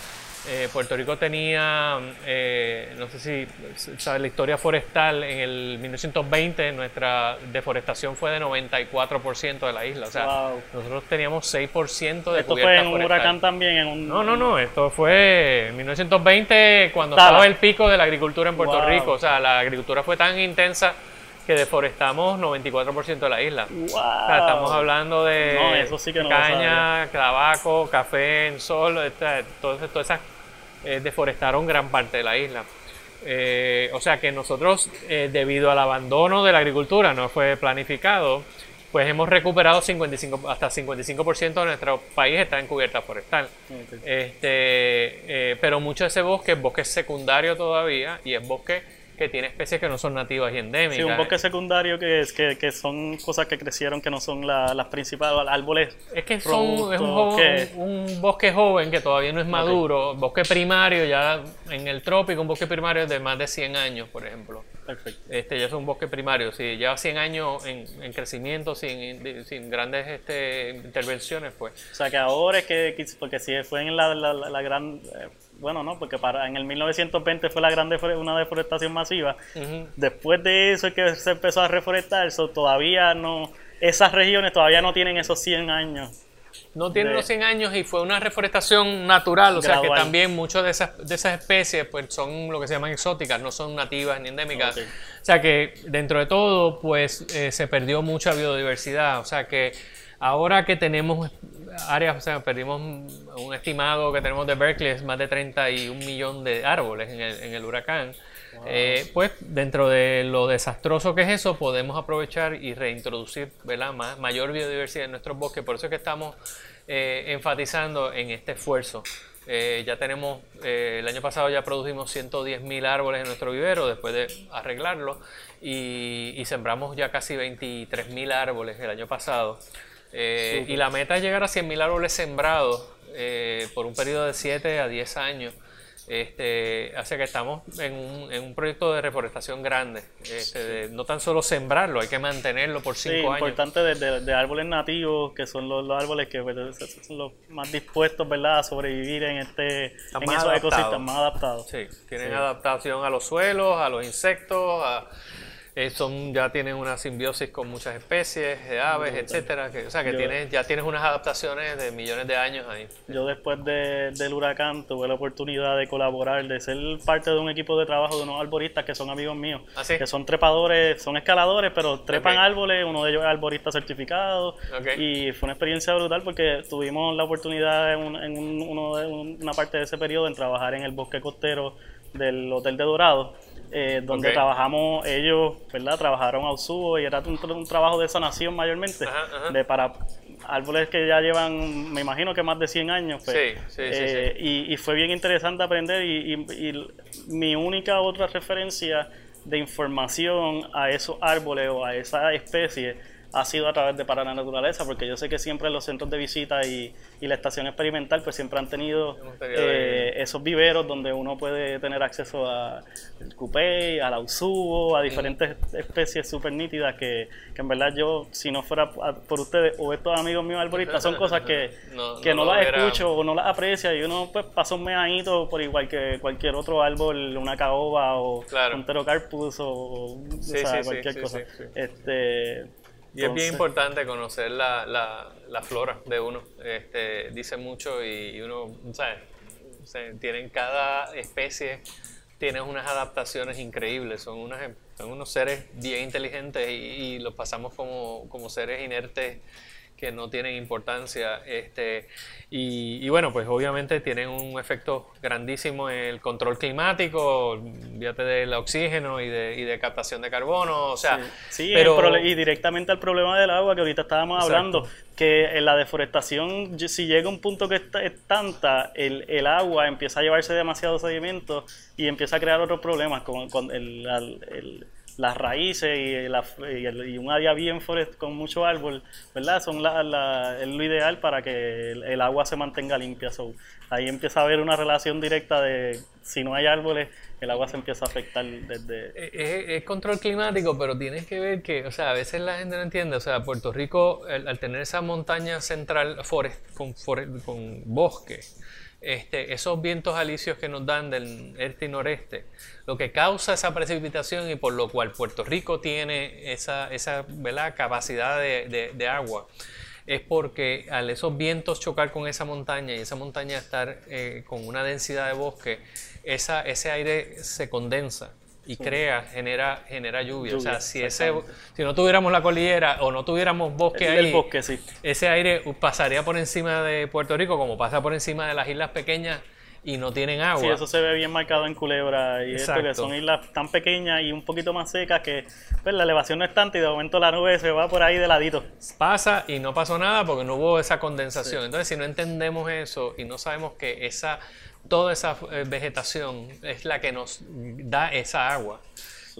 [0.49, 6.73] eh, Puerto Rico tenía, eh, no sé si sabes la historia forestal, en el 1920
[6.73, 10.07] nuestra deforestación fue de 94% de la isla.
[10.07, 13.77] O sea, nosotros teníamos 6% de ¿Esto fue en un huracán también?
[13.77, 14.09] En un...
[14.09, 18.57] No, no, no, esto fue en 1920 cuando estaba el pico de la agricultura en
[18.57, 19.13] Puerto Rico.
[19.13, 20.95] O sea, la agricultura fue tan intensa
[21.51, 23.67] que deforestamos 94% de la isla.
[23.69, 23.87] Wow.
[23.87, 25.59] O sea, estamos hablando de
[26.29, 29.01] caña, tabaco, café, en sol,
[29.61, 30.21] todas, esas
[30.85, 32.63] eh, deforestaron gran parte de la isla.
[33.25, 38.45] Eh, o sea que nosotros, eh, debido al abandono de la agricultura, no fue planificado,
[38.93, 43.49] pues hemos recuperado 55, hasta 55% de nuestro país está en cubierta forestal.
[44.05, 49.49] Este, pero mucho de ese bosque es bosque secundario todavía y es bosque que tiene
[49.49, 50.97] especies que no son nativas y endémicas.
[50.97, 54.47] Sí, un bosque secundario que, es, que, que son cosas que crecieron que no son
[54.47, 55.95] las principales, árboles.
[56.15, 61.45] Es que son, es un, bosque joven que todavía no es maduro, bosque primario ya
[61.69, 64.65] en el trópico, un bosque primario de más de 100 años, por ejemplo.
[64.87, 65.21] Perfecto.
[65.29, 69.69] Este ya es un bosque primario, sí, lleva 100 años en, en crecimiento sin, sin
[69.69, 71.75] grandes este, intervenciones, pues.
[71.93, 75.03] O sea que ahora es que, porque si fue en la, la, la gran...
[75.15, 75.29] Eh,
[75.61, 79.37] bueno, no, porque para en el 1920 fue la gran una deforestación masiva.
[79.97, 84.93] Después de eso es que se empezó a reforestar, todavía no, esas regiones todavía no
[84.93, 86.25] tienen esos 100 años.
[86.75, 90.65] No tienen los 100 años y fue una reforestación natural, o sea que también muchas
[90.65, 94.21] de esas, de esas especies pues son lo que se llaman exóticas, no son nativas
[94.21, 94.77] ni endémicas.
[94.77, 99.73] O sea que dentro de todo pues eh, se perdió mucha biodiversidad, o sea que
[100.21, 101.31] ahora que tenemos
[101.89, 102.81] áreas, o sea, perdimos
[103.37, 107.43] un estimado que tenemos de Berkeley, es más de 31 millón de árboles en el,
[107.43, 108.15] en el huracán.
[108.67, 113.93] Eh, pues dentro de lo desastroso que es eso, podemos aprovechar y reintroducir ¿verdad?
[114.19, 115.65] mayor biodiversidad en nuestros bosques.
[115.65, 116.37] Por eso es que estamos
[116.87, 119.03] eh, enfatizando en este esfuerzo.
[119.47, 124.13] Eh, ya tenemos, el año pasado ya produjimos 110 mil árboles en nuestro vivero después
[124.13, 125.19] de arreglarlo
[125.61, 129.59] y, sembramos ya casi 23 mil árboles el año pasado.
[130.13, 132.89] Y la meta es llegar a 100 mil árboles sembrados
[133.75, 135.55] por un periodo de 7 a 10 años.
[136.11, 140.03] Este, que estamos en un, en un proyecto de reforestación grande.
[140.25, 143.39] Este, no tan solo sembrarlo, hay que mantenerlo por cinco sí, años.
[143.39, 146.39] importante de, de, árboles nativos, que son los, árboles que
[147.07, 148.59] son los más dispuestos ¿verdad?
[148.59, 151.69] a sobrevivir en, este, en esos ecosistemas más adaptados.
[151.69, 155.09] Sí, tienen adaptación a los suelos, a los insectos, a
[155.81, 159.71] eh, son, ya tienen una simbiosis con muchas especies de aves, etcétera.
[159.71, 162.87] Que, o sea, que tienes, ya tienes unas adaptaciones de millones de años ahí.
[163.09, 166.77] Yo después del huracán tuve la oportunidad de colaborar, de ser
[167.07, 170.07] parte de un equipo de trabajo de unos arboristas que son amigos míos, ¿Ah, que
[170.07, 174.57] son trepadores, son escaladores, pero trepan árboles, uno de ellos es arborista certificado.
[174.99, 180.27] Y fue una experiencia brutal porque tuvimos la oportunidad en, una parte de ese periodo
[180.27, 181.75] en trabajar en el bosque costero
[182.13, 183.35] del Hotel de Dorado
[183.73, 185.97] eh, donde trabajamos, ellos, ¿verdad?
[185.97, 189.07] Trabajaron a Usubo y era un, trabajo de sanación mayormente,
[189.53, 189.93] de para
[190.47, 193.23] árboles que ya llevan, me imagino que más de 100 años.
[193.25, 196.89] Pues, sí, sí, eh, y, y, fue bien interesante aprender y, y,
[197.29, 199.09] mi única otra referencia
[199.45, 202.97] de información a esos árboles o a esa especie
[203.33, 206.11] ha sido a través de Para la Naturaleza, porque yo sé que siempre los centros
[206.11, 209.80] de visita y, la estación experimental pues siempre han tenido eh,
[210.23, 212.85] esos viveros donde uno puede tener acceso al
[213.37, 218.91] cupé, al ausubo, a diferentes especies súper nítidas que, en verdad yo, si no fuera
[218.91, 223.13] por ustedes o estos amigos míos arboristas, son cosas que no, que no, las escucho
[223.13, 226.83] o no las aprecia y uno pues pasa un meanito por igual que cualquier otro
[226.83, 228.45] árbol, una caoba o
[228.75, 230.19] un pterocarpus o,
[230.85, 231.41] cualquier cosa.
[231.75, 232.67] Este,
[233.15, 236.43] y es bien importante conocer la, la, flora de uno.
[236.63, 239.19] Este, dice mucho y, uno, ¿sabes?
[240.21, 241.81] Tienen cada especie
[242.39, 244.23] tiene unas adaptaciones increíbles.
[244.23, 244.51] Son,
[244.97, 249.39] son unos seres bien inteligentes y, y los pasamos como, como seres inertes
[250.01, 251.43] que no tienen importancia.
[251.47, 252.09] Este,
[252.49, 257.63] y, bueno, pues obviamente tienen un efecto grandísimo en el control climático,
[257.99, 260.87] fíjate del oxígeno y de, y de captación de carbono.
[260.87, 261.21] O sea,
[261.51, 265.77] sí, pero, y directamente al problema del agua que ahorita estábamos hablando, que en la
[265.77, 270.99] deforestación, si llega un punto que es tanta, el, el agua empieza a llevarse demasiado
[270.99, 274.07] sedimento y empieza a crear otros problemas, como con el,
[274.51, 274.87] el
[275.17, 279.03] las raíces y, un área bien forest con mucho árbol,
[279.35, 279.61] ¿verdad?
[279.63, 283.31] Son la, es lo ideal para que el, agua se mantenga limpia.
[283.91, 287.09] ahí empieza a haber una relación directa de si no hay árboles,
[287.41, 289.77] el agua se empieza a afectar desde...
[289.77, 292.83] Es, control climático, pero tienes que ver que, o sea, a veces la gente no
[292.83, 296.93] entiende, o sea, Puerto Rico, al, tener esa montaña central forest, con,
[297.45, 298.41] con bosque,
[299.01, 302.45] este, esos vientos alisios que nos dan del este y noreste,
[302.87, 307.25] lo que causa esa precipitación y por lo cual Puerto Rico tiene esa, esa
[307.75, 309.47] capacidad de, agua,
[310.07, 314.67] es porque al esos vientos chocar con esa montaña y esa montaña estar eh, con
[314.67, 315.79] una densidad de bosque,
[316.23, 318.35] ese aire se condensa
[318.71, 320.57] y crea, genera, genera lluvia.
[320.57, 321.33] o sea, si, ese,
[321.75, 324.79] si no tuviéramos la cordillera o no tuviéramos bosque ahí, bosque, sí.
[325.03, 328.91] ese aire pasaría por encima de Puerto Rico como pasa por encima de las islas
[328.91, 329.41] pequeñas
[329.83, 330.63] y no tienen agua.
[330.63, 334.23] Sí, eso se ve bien marcado en Culebra y esto que son islas tan pequeñas
[334.23, 335.47] y un poquito más secas que
[335.83, 338.19] pues, la elevación no es tanta y de momento la nube se va por ahí
[338.19, 338.63] de ladito.
[338.99, 341.65] Pasa y no pasó nada porque no hubo esa condensación.
[341.65, 344.39] Entonces, si no entendemos eso y no sabemos que esa
[344.89, 348.81] toda esa eh, vegetación es la que nos da esa agua,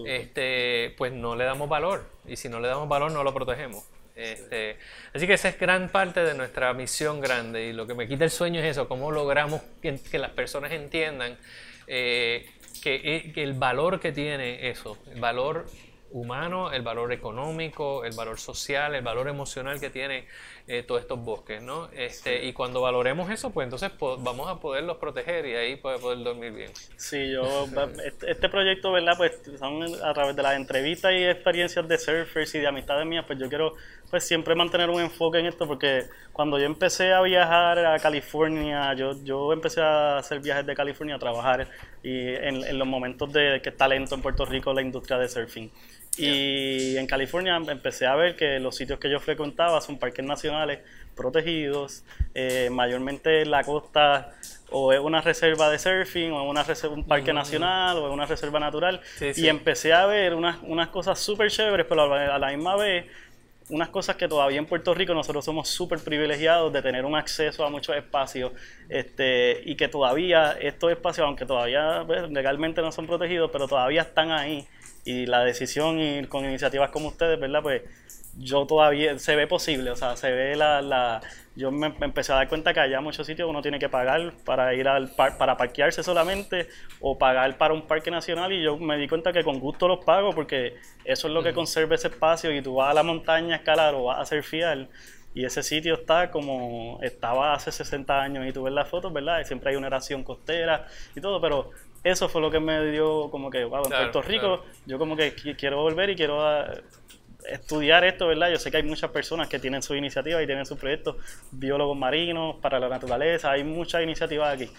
[0.05, 2.05] este, pues no le damos valor.
[2.27, 3.83] Y si no le damos valor, no lo protegemos.
[4.15, 4.77] Este,
[5.13, 8.23] así que esa es gran parte de nuestra misión grande y lo que me quita
[8.25, 11.37] el sueño es eso, cómo logramos que, las personas entiendan
[11.87, 12.45] eh,
[12.83, 15.65] que, que, el valor que tiene eso, el valor
[16.11, 20.25] humano, el valor económico, el valor social, el valor emocional que tiene
[20.67, 21.89] eh, todos estos bosques, ¿no?
[21.93, 26.23] Este, Y cuando valoremos eso, pues entonces vamos a poderlos proteger y ahí poder, poder
[26.23, 26.71] dormir bien.
[26.97, 27.65] Sí, yo,
[28.05, 29.13] este, este, proyecto, ¿verdad?
[29.17, 33.25] Pues son a través de las entrevistas y experiencias de surfers y de amistades mías,
[33.25, 33.73] pues yo quiero
[34.09, 36.03] pues siempre mantener un enfoque en esto porque
[36.33, 41.15] cuando yo empecé a viajar a California, yo, yo empecé a hacer viajes de California
[41.15, 41.67] a trabajar
[42.03, 45.29] y en, en los momentos de que está lento en Puerto Rico la industria de
[45.29, 45.71] surfing.
[46.17, 50.79] Y en California empecé a ver que los sitios que yo frecuentaba son parques nacionales
[51.15, 52.03] protegidos,
[52.33, 54.33] eh, mayormente la costa
[54.71, 58.13] o es una reserva de surfing, o es una reserva, un parque nacional, o es
[58.13, 59.01] una reserva natural.
[59.35, 63.05] Y empecé a ver unas, unas cosas súper chéveres, pero a la misma vez
[63.69, 67.65] unas cosas que todavía en Puerto Rico nosotros somos súper privilegiados de tener un acceso
[67.65, 68.51] a muchos espacios
[68.89, 74.01] este, y que todavía estos espacios, aunque todavía pues, legalmente no son protegidos, pero todavía
[74.01, 74.67] están ahí
[75.05, 77.61] y la decisión y con iniciativas como ustedes, ¿verdad?
[77.61, 77.81] Pues
[78.37, 81.21] yo todavía se ve posible, o sea, se ve la, la
[81.55, 84.73] yo me, empecé a dar cuenta que hay muchos sitios uno tiene que pagar para
[84.73, 86.69] ir al para parquearse solamente
[87.01, 90.03] o pagar para un parque nacional y yo me di cuenta que con gusto los
[90.05, 93.55] pago porque eso es lo que conserva ese espacio y tú vas a la montaña
[93.55, 94.87] a escalar o vas a hacer fiel
[95.33, 99.39] y ese sitio está como estaba hace 60 años y tú ves las fotos, ¿verdad?
[99.39, 101.71] Y siempre hay una eración costera y todo, pero
[102.03, 105.33] eso fue lo que me dio como que, wow, en Puerto Rico yo como que
[105.33, 106.73] quiero volver y quiero ah,
[107.47, 108.49] estudiar esto, ¿verdad?
[108.51, 111.15] Yo sé que hay muchas personas que tienen su iniciativa y tienen sus proyectos,
[111.51, 114.69] biólogos marinos, para la naturaleza, hay muchas iniciativas aquí.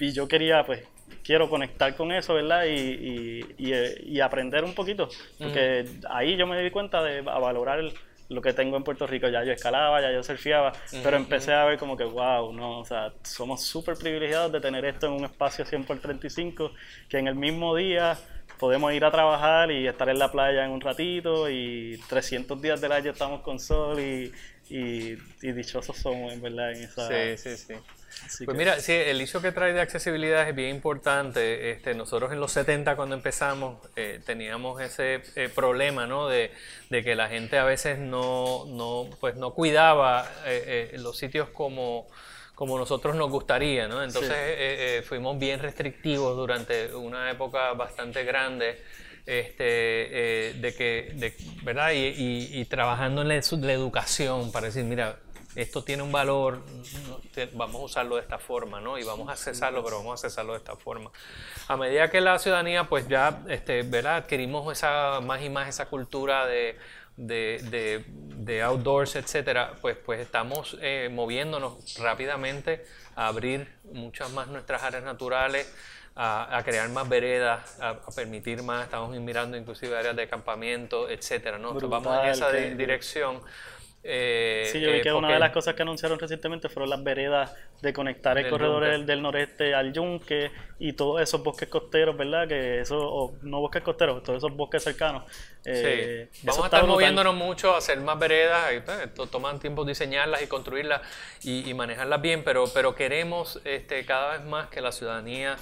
[0.00, 0.84] Y yo quería, pues,
[1.22, 2.64] quiero conectar con eso, ¿verdad?
[2.64, 3.72] Y, y,
[4.04, 7.80] y, aprender un poquito, porque ahí yo me di cuenta de valorar
[8.32, 9.28] lo que tengo en Puerto Rico.
[9.28, 10.72] Ya yo escalaba, ya yo surfeaba,
[11.02, 14.84] pero empecé a ver como que, wow, no, o sea, somos súper privilegiados de tener
[14.84, 16.72] esto en un espacio 100 por 35,
[17.08, 18.16] que en el mismo día
[18.58, 22.80] podemos ir a trabajar y estar en la playa en un ratito y 300 días
[22.80, 24.32] del año estamos con sol y,
[24.68, 27.08] y, dichosos somos, en verdad, en esa...
[27.08, 28.44] Sí, sí, sí.
[28.44, 31.70] pues mira, sí, el inicio que trae de accesibilidad es bien importante.
[31.70, 36.28] Este, nosotros en los 70 cuando empezamos eh, teníamos ese eh, problema, ¿no?
[36.28, 36.50] De,
[36.90, 42.08] de, que la gente a veces no, no, pues no cuidaba eh, los sitios como
[42.62, 44.02] como nosotros nos gustaría, ¿no?
[44.04, 48.80] Entonces eh, eh, fuimos bien restrictivos durante una época bastante grande
[49.26, 51.90] este, eh, de que, ¿verdad?
[51.94, 55.18] Y, trabajando en la, educación para decir, mira,
[55.54, 56.62] esto tiene un valor,
[57.52, 58.98] vamos a usarlo de esta forma, ¿no?
[58.98, 61.10] Y vamos a accesarlo, pero vamos a accesarlo de esta forma.
[61.68, 64.16] A medida que la ciudadanía, pues ya, este, ¿verdad?
[64.16, 66.76] Adquirimos esa, más y más esa cultura de
[67.16, 74.82] de, de, outdoors, etcétera, pues, pues estamos eh, moviéndonos rápidamente a abrir muchas más nuestras
[74.82, 75.72] áreas naturales,
[76.14, 81.74] a, crear más veredas, a, permitir más, estamos mirando inclusive áreas de campamento, etcétera, ¿no?
[81.74, 83.40] vamos en esa dirección.
[84.04, 87.04] Eh, sí, yo vi eh, que una de las cosas que anunciaron recientemente fueron las
[87.04, 90.50] veredas de conectar el corredor del, noreste al yunque
[90.80, 92.48] y todos esos bosques costeros, ¿verdad?
[92.48, 95.22] Que eso, o no bosques costeros, todos esos bosques cercanos.
[95.64, 96.40] Eh, sí.
[96.42, 101.02] Vamos a estar moviéndonos mucho a hacer más veredas, y, toman tiempo diseñarlas y construirlas
[101.44, 105.56] y, y, manejarlas bien, pero, pero queremos este, cada vez más que la ciudadanía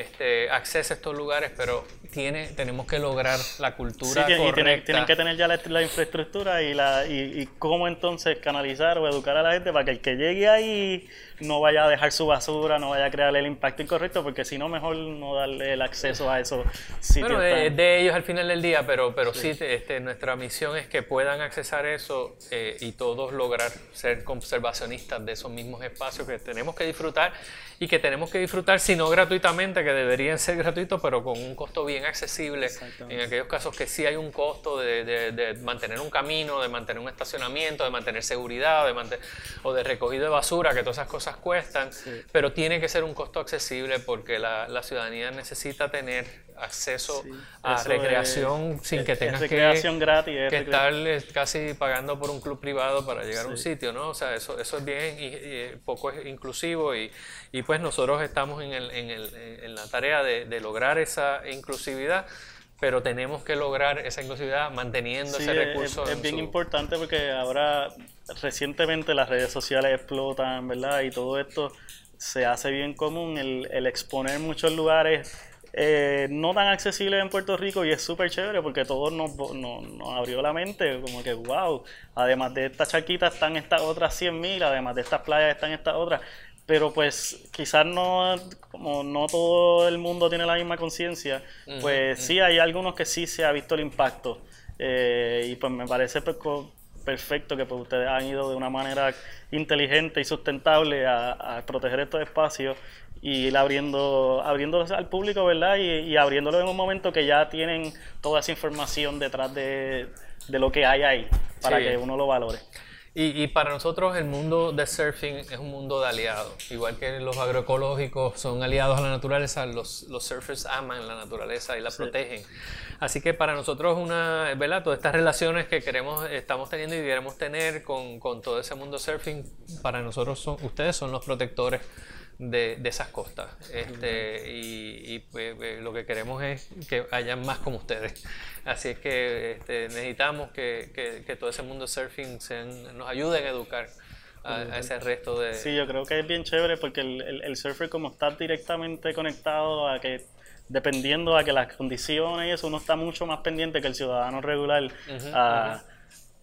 [0.00, 4.60] este, acceso a estos lugares, pero tiene, tenemos que lograr la cultura sí, correcta.
[4.60, 9.08] Y tienen, que tener ya la, infraestructura y, la, y, y, cómo entonces canalizar o
[9.08, 11.08] educar a la gente para que el que llegue ahí
[11.40, 14.58] no vaya a dejar su basura, no vaya a crearle el impacto incorrecto, porque si
[14.58, 16.66] no, mejor no darle el acceso a esos
[17.00, 17.28] sitios.
[17.28, 20.86] Bueno, es de ellos al final del día, pero, pero sí, este, nuestra misión es
[20.86, 26.38] que puedan accesar eso eh, y todos lograr ser conservacionistas de esos mismos espacios que
[26.38, 27.32] tenemos que disfrutar
[27.80, 31.54] y que tenemos que disfrutar, si no gratuitamente, que deberían ser gratuitos, pero con un
[31.56, 32.68] costo bien accesible.
[33.08, 37.02] En aquellos casos que sí hay un costo de, de, mantener un camino, de mantener
[37.02, 39.24] un estacionamiento, de mantener seguridad, de mantener,
[39.62, 41.90] o de recogido de basura, que todas esas cosas cuestan,
[42.32, 47.24] pero tiene que ser un costo accesible porque la, la ciudadanía necesita tener acceso
[47.62, 49.48] a recreación sin que tengas que,
[49.98, 50.92] gratis, que estar
[51.32, 54.10] casi pagando por un club privado para llegar a un sitio, ¿no?
[54.10, 57.10] O sea, eso, eso es bien y, poco inclusivo y,
[57.52, 61.42] y, pues nosotros estamos en, el, en, el, en la tarea de, de lograr esa
[61.48, 62.26] inclusividad
[62.84, 66.04] pero tenemos que lograr esa inclusividad manteniendo ese recurso.
[66.04, 67.88] Es, es bien importante porque ahora
[68.42, 71.00] recientemente las redes sociales explotan, ¿verdad?
[71.00, 71.72] Y todo esto
[72.18, 75.34] se hace bien común, el, el exponer muchos lugares
[75.72, 79.82] eh, no tan accesibles en Puerto Rico y es súper chévere porque todo nos, nos,
[79.82, 84.62] nos, abrió la mente, como que wow, además de estas charquitas están estas otras 100.000,
[84.62, 86.20] además de estas playas están estas otras
[86.66, 88.36] pero pues quizás no,
[88.70, 91.42] como no todo el mundo tiene la misma conciencia,
[91.80, 94.40] pues sí hay algunos que sí se ha visto el impacto.
[94.78, 96.20] Eh, y pues me parece
[97.04, 99.14] perfecto que pues, ustedes han ido de una manera
[99.52, 102.76] inteligente y sustentable a, proteger estos espacios
[103.22, 105.76] y ir abriendo, abriéndolos al público, ¿verdad?
[105.76, 110.08] Y, y abriéndolo en un momento que ya tienen toda esa información detrás de,
[110.48, 111.28] de lo que hay ahí,
[111.60, 112.58] para que uno lo valore.
[113.16, 116.68] Y, para nosotros el mundo de surfing es un mundo de aliados.
[116.72, 121.78] Igual que los agroecológicos son aliados a la naturaleza, los, los surfers aman la naturaleza
[121.78, 122.42] y la protegen.
[122.98, 124.82] Así que para nosotros una, ¿verdad?
[124.82, 128.98] Todas estas relaciones que queremos, estamos teniendo y queremos tener con, con todo ese mundo
[128.98, 129.44] surfing,
[129.80, 131.82] para nosotros son, ustedes son los protectores
[132.38, 133.48] de, de esas costas.
[133.72, 138.24] Este, y, pues, eh, lo que queremos es que haya más como ustedes.
[138.64, 140.90] Así es que este, necesitamos que,
[141.26, 142.38] que, todo ese mundo surfing
[142.94, 143.88] nos ayude a educar.
[144.46, 145.54] A, ese resto de...
[145.54, 149.88] Sí, yo creo que es bien chévere porque el, el, surfer como está directamente conectado
[149.88, 150.26] a que
[150.68, 154.40] dependiendo a que las condiciones y eso, uno está mucho más pendiente que el ciudadano
[154.40, 154.90] regular
[155.32, 155.82] a,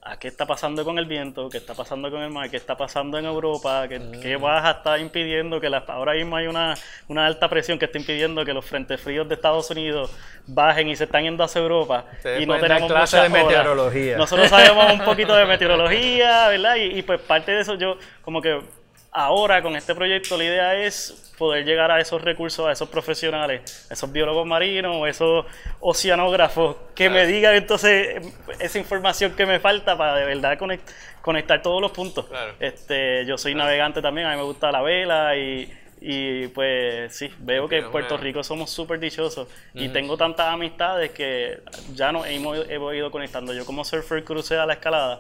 [0.04, 2.76] a qué está pasando con el viento, qué está pasando con el mar, qué está
[2.76, 4.42] pasando en Europa, qué, mm.
[4.42, 6.74] baja está impidiendo que ahora mismo hay una,
[7.08, 10.12] una, alta presión que está impidiendo que los frentes fríos de Estados Unidos
[10.48, 12.06] bajen y se están yendo hacia Europa
[12.40, 14.18] y no tenemos clase de meteorología.
[14.18, 16.76] Nosotros sabemos un poquito de meteorología, ¿verdad?
[16.78, 18.60] Y, y pues parte de eso yo como que
[19.12, 23.88] ahora con este proyecto la idea es poder llegar a esos recursos, a esos profesionales,
[23.90, 25.46] esos biólogos marinos, esos
[25.80, 28.22] oceanógrafos, que me digan entonces
[28.60, 30.58] esa información que me falta para de verdad
[31.22, 32.26] conectar todos los puntos.
[32.60, 37.34] Este, yo soy navegante también, a mí me gusta la vela y, y pues sí,
[37.40, 41.60] veo que en Puerto Rico somos súper dichosos y tengo tantas amistades que
[41.94, 43.52] ya nos hemos, hemos ido conectando.
[43.54, 45.20] Yo como surfer crucé a la escalada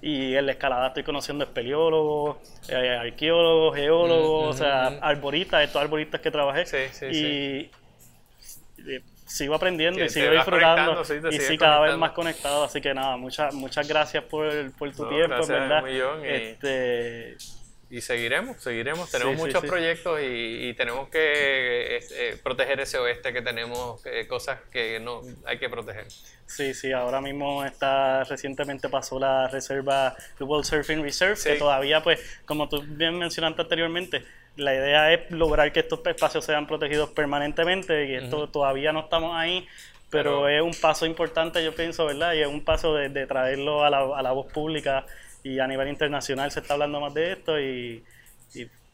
[0.00, 2.36] y en la escalada estoy conociendo espeleólogos,
[2.68, 6.64] eh, arqueólogos, geólogos, o sea, arboristas, estos arboristas que trabajé.
[7.12, 7.70] y
[9.26, 12.64] sigo aprendiendo y sigo disfrutando y sí, cada vez más conectado.
[12.64, 15.84] Así que nada, muchas muchas gracias por, por tu tiempo, ¿verdad?
[16.24, 17.36] Este,
[17.90, 19.10] y seguiremos, seguiremos.
[19.10, 25.00] Tenemos muchos proyectos y, tenemos que eh, proteger ese oeste que tenemos, eh, cosas que
[25.00, 26.06] no hay que proteger.
[26.46, 32.02] Sí, sí, ahora mismo está, recientemente pasó la reserva, the World Surfing Reserve, que todavía,
[32.02, 34.22] pues, como tú bien mencionaste anteriormente,
[34.56, 39.34] la idea es lograr que estos espacios sean protegidos permanentemente y esto todavía no estamos
[39.36, 39.66] ahí,
[40.10, 42.32] pero, es un paso importante, yo pienso, ¿verdad?
[42.32, 45.04] Y es un paso de, de traerlo a la, a la voz pública
[45.42, 48.02] y a nivel internacional se está hablando más de esto y,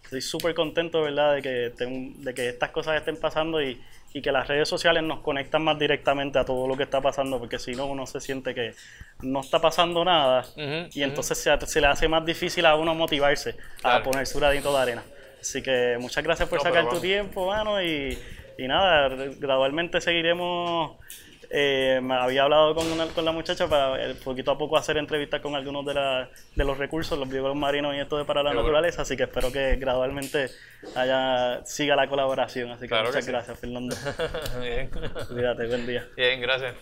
[0.04, 3.80] estoy súper contento, ¿verdad?, de que, de que estas cosas estén pasando y,
[4.22, 7.58] que las redes sociales nos conectan más directamente a todo lo que está pasando, porque
[7.58, 8.72] si no, uno se siente que
[9.22, 10.44] no está pasando nada
[10.92, 14.78] y entonces se, le hace más difícil a uno motivarse a poner su granito de
[14.78, 15.02] arena.
[15.40, 18.16] Así que muchas gracias por sacar tu tiempo, mano, y,
[18.56, 20.96] y nada, gradualmente seguiremos
[21.56, 25.40] eh, me había hablado con, con la muchacha para eh, poquito a poco hacer entrevistas
[25.40, 28.52] con algunos de, la, de los recursos, los biólogos marinos y esto de para la
[28.52, 30.48] naturaleza, así que espero que gradualmente
[30.96, 32.72] haya, siga la colaboración.
[32.72, 33.94] Así que muchas gracias, Fernando.
[34.60, 34.90] Bien.
[35.28, 36.08] Cuídate, buen día.
[36.16, 36.74] Bien, gracias.